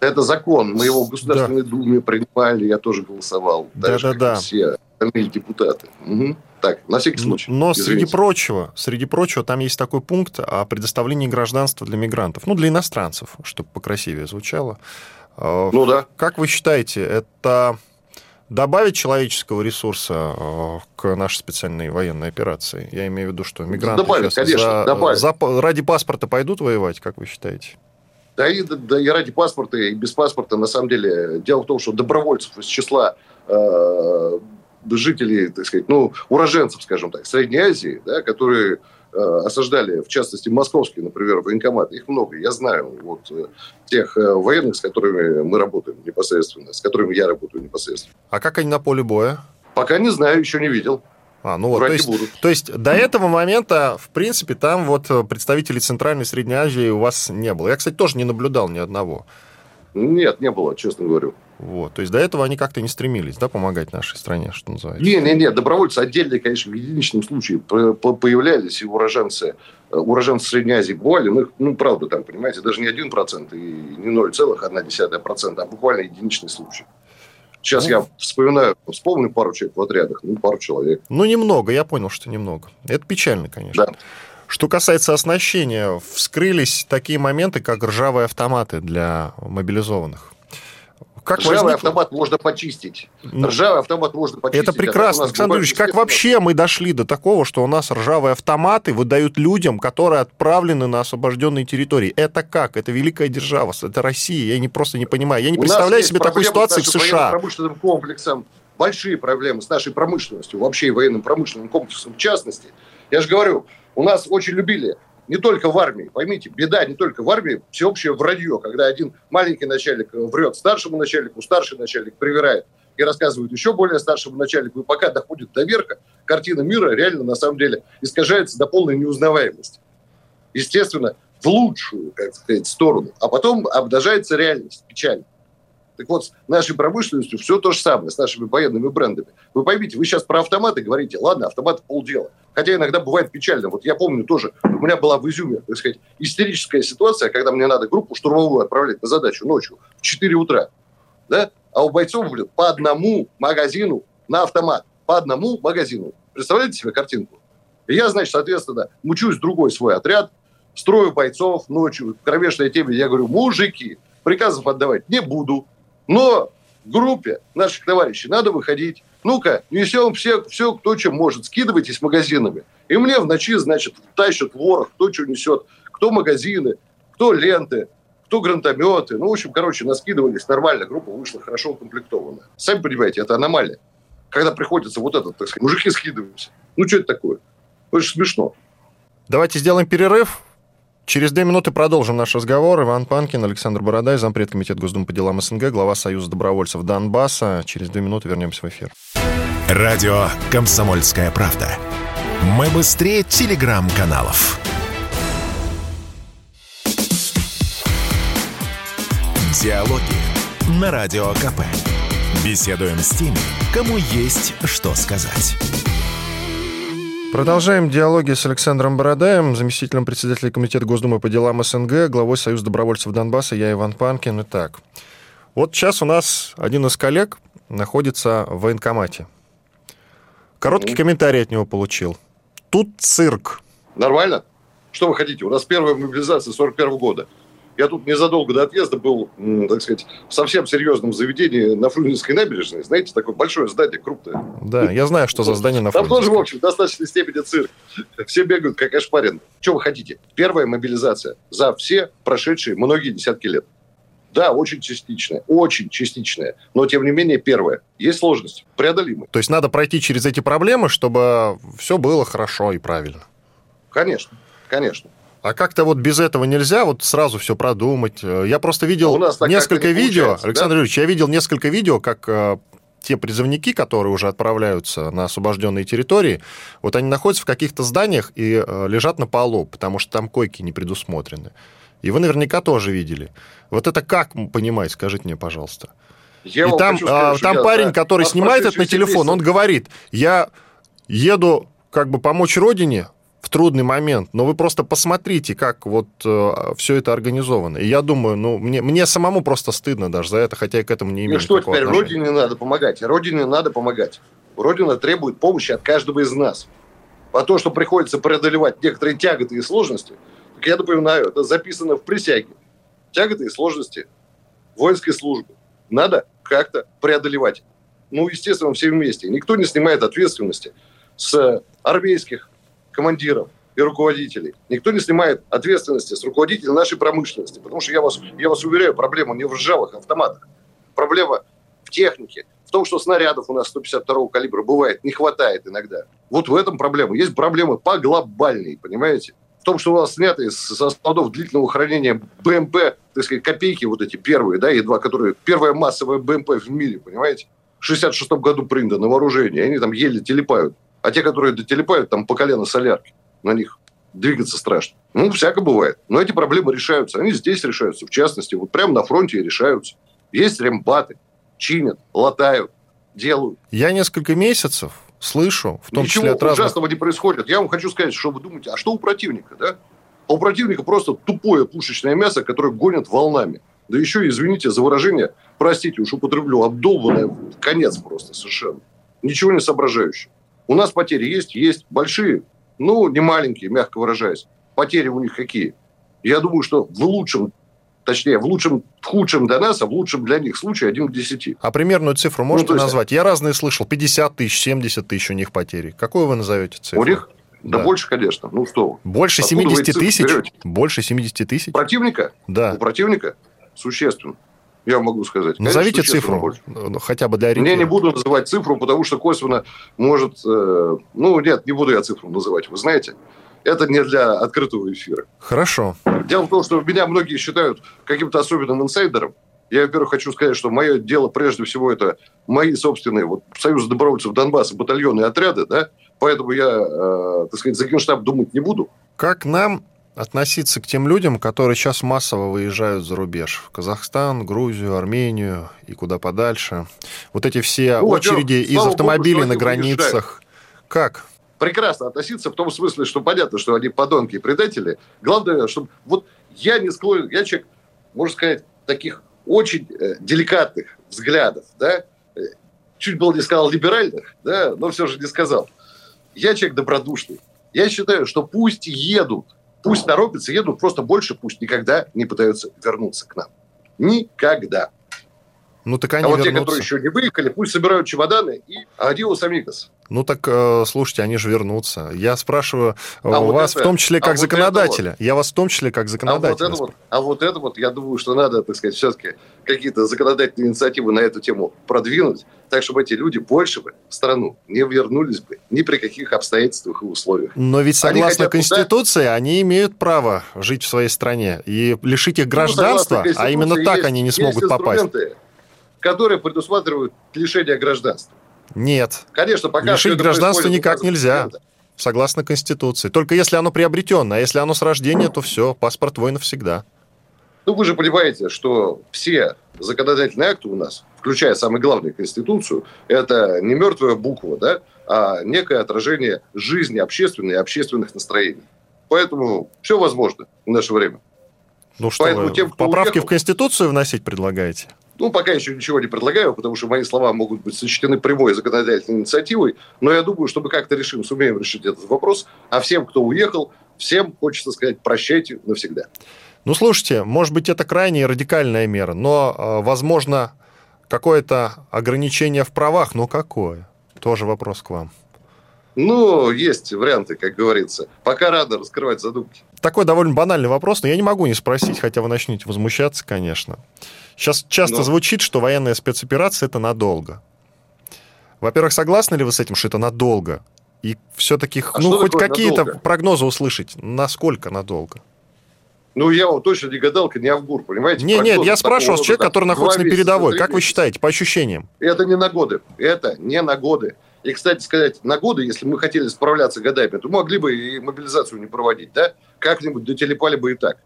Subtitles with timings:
[0.00, 0.74] это закон.
[0.74, 1.68] Мы его в Государственной да.
[1.68, 3.68] Думе принимали, я тоже голосовал.
[3.74, 4.34] Да, да, да.
[4.36, 5.88] Все остальные депутаты.
[6.06, 6.36] Угу.
[6.60, 7.50] Так, на всякий случай.
[7.50, 7.92] Но Извините.
[7.92, 12.68] среди прочего, среди прочего, там есть такой пункт о предоставлении гражданства для мигрантов, ну, для
[12.68, 14.78] иностранцев, чтобы покрасивее звучало.
[15.36, 16.06] Э, ну да.
[16.16, 17.78] Как вы считаете, это
[18.48, 22.88] добавить человеческого ресурса э, к нашей специальной военной операции?
[22.90, 25.14] Я имею в виду, что мигранты добавит, конечно, за.
[25.14, 27.78] За, ради паспорта пойдут воевать, как вы считаете?
[28.38, 31.80] Да и, да и ради паспорта, и без паспорта, на самом деле, дело в том,
[31.80, 33.16] что добровольцев из числа
[33.48, 34.38] э,
[34.92, 38.78] жителей, так сказать, ну, уроженцев, скажем так, Средней Азии, да, которые
[39.12, 42.36] э, осаждали, в частности, московские, например, военкоматы, их много.
[42.36, 43.46] Я знаю вот э,
[43.86, 48.14] тех э, военных, с которыми мы работаем непосредственно, с которыми я работаю непосредственно.
[48.30, 49.38] А как они на поле боя?
[49.74, 51.02] Пока не знаю, еще не видел.
[51.42, 52.30] А, ну вот, то есть, будут.
[52.42, 56.98] то есть до этого момента, в принципе, там вот представителей Центральной и Средней Азии у
[56.98, 57.68] вас не было.
[57.68, 59.24] Я, кстати, тоже не наблюдал ни одного.
[59.94, 61.34] Нет, не было, честно говорю.
[61.58, 61.94] Вот.
[61.94, 65.04] То есть до этого они как-то не стремились, да, помогать нашей стране, что называется?
[65.04, 69.56] Не-не-не, добровольцы отдельные, конечно, в единичном случае появлялись, и уроженцы,
[69.90, 73.56] э, уроженцы Средней Азии бывали, ну, ну, правда, там, понимаете, даже не один процент и
[73.56, 76.84] не 0,1%, а буквально единичный случай.
[77.62, 81.02] Сейчас ну, я вспоминаю, вспомню пару человек в отрядах, ну, пару человек.
[81.08, 82.68] Ну, немного, я понял, что немного.
[82.84, 83.86] Это печально, конечно.
[83.86, 83.92] Да.
[84.46, 90.32] Что касается оснащения, вскрылись такие моменты, как ржавые автоматы для мобилизованных.
[91.28, 91.74] Как Ржавый возник...
[91.74, 93.10] автомат можно почистить.
[93.22, 94.66] Ну, ржавый автомат можно почистить.
[94.66, 95.24] Это прекрасно.
[95.24, 99.78] Александр Юрьевич, как вообще мы дошли до такого, что у нас ржавые автоматы выдают людям,
[99.78, 102.14] которые отправлены на освобожденные территории?
[102.16, 102.78] Это как?
[102.78, 104.54] Это великая держава, это Россия.
[104.54, 105.44] Я не просто не понимаю.
[105.44, 107.28] Я не у представляю себе такой ситуации в США.
[107.28, 108.46] промышленным комплексом
[108.78, 112.68] большие проблемы с нашей промышленностью, вообще и военным промышленным комплексом в частности.
[113.10, 114.96] Я же говорю, у нас очень любили
[115.28, 116.10] не только в армии.
[116.12, 121.42] Поймите, беда не только в армии, всеобщее вранье, когда один маленький начальник врет старшему начальнику,
[121.42, 126.62] старший начальник привирает и рассказывает еще более старшему начальнику, и пока доходит до верха, картина
[126.62, 129.80] мира реально на самом деле искажается до полной неузнаваемости.
[130.52, 133.12] Естественно, в лучшую, как сказать, сторону.
[133.20, 135.22] А потом обнажается реальность, печаль.
[135.98, 139.26] Так вот, с нашей промышленностью все то же самое, с нашими военными брендами.
[139.52, 142.30] Вы поймите, вы сейчас про автоматы говорите, ладно, автоматы полдела.
[142.54, 143.68] Хотя иногда бывает печально.
[143.68, 147.66] Вот я помню тоже, у меня была в Изюме, так сказать, истерическая ситуация, когда мне
[147.66, 150.70] надо группу штурмовую отправлять на задачу ночью в 4 утра.
[151.28, 151.50] Да?
[151.72, 154.84] А у бойцов, блин, по одному магазину на автомат.
[155.04, 156.12] По одному магазину.
[156.32, 157.40] Представляете себе картинку?
[157.88, 160.30] И я, значит, соответственно, мучусь другой свой отряд,
[160.76, 162.94] строю бойцов ночью, в кровешной теме.
[162.94, 165.66] Я говорю, мужики, приказов отдавать не буду.
[166.08, 166.50] Но
[166.84, 169.04] группе наших товарищей надо выходить.
[169.22, 171.44] Ну-ка, несем все, все, кто чем может.
[171.44, 172.64] Скидывайтесь магазинами.
[172.88, 175.66] И мне в ночи, значит, тащат ворох, кто что несет.
[175.92, 176.74] Кто магазины,
[177.12, 177.88] кто ленты,
[178.26, 179.18] кто гранатометы.
[179.18, 180.86] Ну, в общем, короче, наскидывались нормально.
[180.86, 182.44] Группа вышла хорошо укомплектованная.
[182.56, 183.78] Сами понимаете, это аномалия.
[184.30, 186.50] Когда приходится вот это, так сказать, мужики скидываемся.
[186.76, 187.38] Ну, что это такое?
[187.90, 188.54] Это же смешно.
[189.28, 190.40] Давайте сделаем перерыв.
[191.08, 192.82] Через две минуты продолжим наш разговор.
[192.82, 197.62] Иван Панкин, Александр Бородай, зампред комитета Госдумы по делам СНГ, глава Союза добровольцев Донбасса.
[197.64, 198.92] Через две минуты вернемся в эфир.
[199.70, 201.70] Радио «Комсомольская правда».
[202.58, 204.60] Мы быстрее телеграм-каналов.
[209.62, 210.02] Диалоги
[210.78, 211.62] на Радио КП.
[212.44, 213.38] Беседуем с теми,
[213.72, 215.56] кому есть что сказать.
[217.30, 223.12] Продолжаем диалоги с Александром Бородаем, заместителем председателя Комитета Госдумы по делам СНГ, главой Союза добровольцев
[223.12, 224.40] Донбасса, я Иван Панкин.
[224.40, 224.80] Итак,
[225.54, 227.38] вот сейчас у нас один из коллег
[227.68, 229.26] находится в военкомате.
[230.58, 232.16] Короткий комментарий от него получил.
[232.70, 233.60] Тут цирк.
[233.94, 234.42] Нормально?
[234.90, 235.44] Что вы хотите?
[235.44, 237.28] У нас первая мобилизация 41 года.
[237.78, 239.30] Я тут незадолго до отъезда был,
[239.68, 242.82] так сказать, в совсем серьезном заведении на Фрунзенской набережной.
[242.82, 244.44] Знаете, такое большое здание, крупное.
[244.62, 246.16] Да, я знаю, что за здание на Фрунзенской.
[246.16, 247.70] Там тоже, в общем, в достаточной степени цирк.
[248.26, 249.40] Все бегают, как ошпарен.
[249.60, 250.18] Что вы хотите?
[250.34, 253.64] Первая мобилизация за все прошедшие многие десятки лет.
[254.34, 257.80] Да, очень частичная, очень частичная, но тем не менее первая.
[257.98, 259.28] Есть сложность, преодолимая.
[259.30, 263.22] То есть надо пройти через эти проблемы, чтобы все было хорошо и правильно.
[263.88, 264.36] Конечно,
[264.68, 265.10] конечно.
[265.42, 268.22] А как-то вот без этого нельзя вот сразу все продумать.
[268.22, 270.80] Я просто видел а нас несколько видео, Александр да?
[270.80, 272.58] Юрьевич, я видел несколько видео, как э,
[273.00, 276.42] те призывники, которые уже отправляются на освобожденные территории,
[276.82, 280.62] вот они находятся в каких-то зданиях и э, лежат на полу, потому что там койки
[280.62, 281.52] не предусмотрены.
[282.02, 283.32] И вы наверняка тоже видели.
[283.70, 285.90] Вот это как понимать, скажите мне, пожалуйста.
[286.44, 289.38] Я и там, сказать, а, там я, парень, да, который снимает это на телефон, он
[289.38, 290.50] говорит, я
[291.08, 293.08] еду как бы помочь родине,
[293.40, 297.78] в трудный момент, но вы просто посмотрите, как вот э, все это организовано.
[297.78, 300.90] И я думаю, ну, мне, мне самому просто стыдно даже за это, хотя я к
[300.90, 302.00] этому не имею ну, что теперь, отношения.
[302.00, 304.20] Родине надо помогать, Родине надо помогать.
[304.56, 306.66] Родина требует помощи от каждого из нас.
[307.32, 310.14] А то, что приходится преодолевать некоторые тяготы и сложности,
[310.56, 312.48] так я напоминаю, это записано в присяге.
[313.12, 314.06] Тяготы и сложности
[314.76, 315.54] воинской службы.
[315.90, 317.62] Надо как-то преодолевать.
[318.10, 319.28] Ну, естественно, все вместе.
[319.28, 320.72] Никто не снимает ответственности
[321.16, 322.48] с армейских
[322.92, 324.54] командиров и руководителей.
[324.68, 327.60] Никто не снимает ответственности с руководителей нашей промышленности.
[327.60, 330.48] Потому что я вас, я вас уверяю, проблема не в ржавых автоматах.
[330.94, 331.44] Проблема
[331.84, 336.02] в технике, в том, что снарядов у нас 152 калибра бывает, не хватает иногда.
[336.28, 337.16] Вот в этом проблема.
[337.16, 339.34] Есть проблемы поглобальные, понимаете?
[339.60, 344.02] В том, что у нас сняты со складов длительного хранения БМП, так сказать, копейки вот
[344.02, 345.34] эти первые, да, едва, которые...
[345.44, 347.46] Первая массовая БМП в мире, понимаете?
[347.78, 349.64] В 66 году принято на вооружение.
[349.64, 350.74] Они там еле телепают.
[351.02, 353.14] А те, которые дотелепают, там по колено солярки.
[353.42, 353.78] На них
[354.12, 354.98] двигаться страшно.
[355.14, 355.98] Ну, всяко бывает.
[356.08, 357.20] Но эти проблемы решаются.
[357.20, 358.54] Они здесь решаются, в частности.
[358.54, 359.96] Вот прямо на фронте и решаются.
[360.32, 361.18] Есть рембаты,
[361.56, 362.70] чинят, латают,
[363.14, 363.58] делают.
[363.70, 366.66] Я несколько месяцев слышу, в том Ничего числе от разных...
[366.66, 367.48] ужасного не происходит.
[367.48, 369.76] Я вам хочу сказать, что вы думаете, а что у противника, да?
[370.28, 373.60] А у противника просто тупое пушечное мясо, которое гонят волнами.
[373.88, 378.80] Да еще, извините за выражение, простите, уж употреблю, обдолбанное конец просто совершенно.
[379.22, 380.30] Ничего не соображающее.
[380.68, 382.42] У нас потери есть, есть большие,
[382.78, 384.46] ну, не маленькие, мягко выражаясь.
[384.76, 385.74] Потери у них какие?
[386.22, 387.52] Я думаю, что в лучшем
[388.04, 391.12] точнее, в лучшем, в худшем для нас, а в лучшем для них случае 1 к
[391.12, 391.56] 10.
[391.60, 392.84] А примерную цифру можете ну, есть...
[392.86, 393.12] назвать?
[393.12, 393.84] Я разные слышал.
[393.84, 395.94] 50 тысяч, 70 тысяч у них потери.
[395.96, 397.02] Какую вы назовете цифру?
[397.02, 397.28] У них?
[397.62, 398.48] Да, да больше, конечно.
[398.50, 400.24] Ну что Больше Откуда 70 тысяч?
[400.24, 400.52] Берете?
[400.64, 401.72] Больше 70 тысяч?
[401.72, 402.32] Противника?
[402.46, 402.72] Да.
[402.72, 403.36] У противника?
[403.74, 404.36] Существенно.
[404.88, 405.58] Я могу сказать.
[405.58, 406.62] Назовите цифру, больше.
[406.66, 407.72] Ну, хотя бы для ориентира.
[407.72, 409.64] Я не буду называть цифру, потому что косвенно
[409.98, 410.38] может...
[410.46, 413.14] Э, ну, нет, не буду я цифру называть, вы знаете
[413.64, 415.24] это не для открытого эфира.
[415.38, 415.94] Хорошо.
[416.24, 419.34] Дело в том, что меня многие считают каким-то особенным инсайдером.
[419.70, 424.32] Я, во-первых, хочу сказать, что мое дело прежде всего это мои собственные вот, Союз добровольцев
[424.32, 428.88] Донбасса, батальоны и отряды, да, поэтому я, э, так сказать, за генштаб думать не буду.
[429.16, 429.84] Как нам
[430.18, 433.62] относиться к тем людям, которые сейчас массово выезжают за рубеж?
[433.66, 436.86] В Казахстан, Грузию, Армению и куда подальше.
[437.32, 440.40] Вот эти все ну, очереди из автомобилей Богу, на границах.
[440.40, 440.88] Выезжают.
[440.88, 441.24] Как?
[441.58, 444.96] прекрасно относиться в том смысле, что понятно, что они подонки и предатели.
[445.20, 445.88] Главное, чтобы...
[446.06, 446.24] Вот
[446.56, 447.28] я не склонен...
[447.28, 447.66] Я человек,
[448.14, 452.04] можно сказать, таких очень э, деликатных взглядов, да,
[452.36, 452.40] э,
[452.98, 455.68] чуть было не сказал либеральных, да, но все же не сказал.
[456.34, 457.40] Я человек добродушный.
[457.72, 459.46] Я считаю, что пусть едут,
[459.82, 463.48] пусть торопятся, едут, просто больше пусть никогда не пытаются вернуться к нам.
[463.98, 464.90] Никогда.
[465.88, 466.52] Ну, так они а вот вернутся.
[466.52, 469.90] те, которые еще не выехали, пусть собирают чемоданы и адиос амигос.
[470.10, 472.10] Ну так, э, слушайте, они же вернутся.
[472.14, 475.10] Я спрашиваю а вас вот это, в том числе как а законодателя.
[475.12, 476.66] Вот, я вас в том числе как законодателя.
[476.66, 479.36] А вот, это вот, а вот это вот, я думаю, что надо, так сказать, все-таки
[479.64, 484.58] какие-то законодательные инициативы на эту тему продвинуть, так, чтобы эти люди больше бы в страну
[484.68, 487.52] не вернулись бы ни при каких обстоятельствах и условиях.
[487.54, 489.34] Но ведь согласно они Конституции, куда...
[489.34, 491.62] они имеют право жить в своей стране.
[491.64, 495.06] И лишить их ну, гражданства, ну, а именно так есть, они не смогут попасть
[496.00, 498.34] которые предусматривают лишение гражданства.
[498.74, 499.24] Нет.
[499.32, 501.48] Конечно, пока Лишить гражданства никак нельзя.
[501.96, 503.08] Согласно Конституции.
[503.08, 506.84] Только если оно приобретенное, а если оно с рождения, то все, паспорт твой навсегда.
[507.66, 513.60] Ну, вы же понимаете, что все законодательные акты у нас, включая самое главное Конституцию, это
[513.60, 518.62] не мертвая буква, да, а некое отражение жизни общественной и общественных настроений.
[519.08, 521.20] Поэтому все возможно в наше время.
[521.98, 524.86] Ну что, Поэтому тем, кто поправки уехал, в Конституцию вносить предлагаете?
[525.18, 529.20] Ну, пока еще ничего не предлагаю, потому что мои слова могут быть сочтены прямой законодательной
[529.20, 532.46] инициативой, но я думаю, что мы как-то решим, сумеем решить этот вопрос.
[532.70, 536.02] А всем, кто уехал, всем хочется сказать прощайте навсегда.
[536.64, 540.52] Ну, слушайте, может быть, это крайне радикальная мера, но, а, возможно,
[541.08, 543.88] какое-то ограничение в правах, но какое?
[544.20, 545.10] Тоже вопрос к вам.
[545.96, 548.08] Ну, есть варианты, как говорится.
[548.22, 549.62] Пока рано раскрывать задумки.
[549.80, 553.78] Такой довольно банальный вопрос, но я не могу не спросить, хотя вы начнете возмущаться, конечно.
[554.36, 555.02] Сейчас часто но...
[555.02, 557.42] звучит, что военная спецоперация это надолго.
[558.60, 560.62] Во-первых, согласны ли вы с этим, что это надолго?
[561.02, 565.20] И все-таки, а ну, хоть какие-то прогнозы услышать, насколько надолго?
[566.14, 568.24] Ну, я вам точно не гадалка, не Авгур, понимаете?
[568.24, 570.58] Не, нет, я спрашиваю вас, человек, который находится на передовой.
[570.58, 571.88] Как вы считаете, по ощущениям?
[572.00, 572.80] Это не на годы.
[572.96, 574.16] Это не на годы.
[574.42, 578.60] И, кстати сказать, на годы, если мы хотели справляться годами, то могли бы и мобилизацию
[578.60, 579.34] не проводить, да?
[579.58, 580.98] Как-нибудь дотелепали бы и так.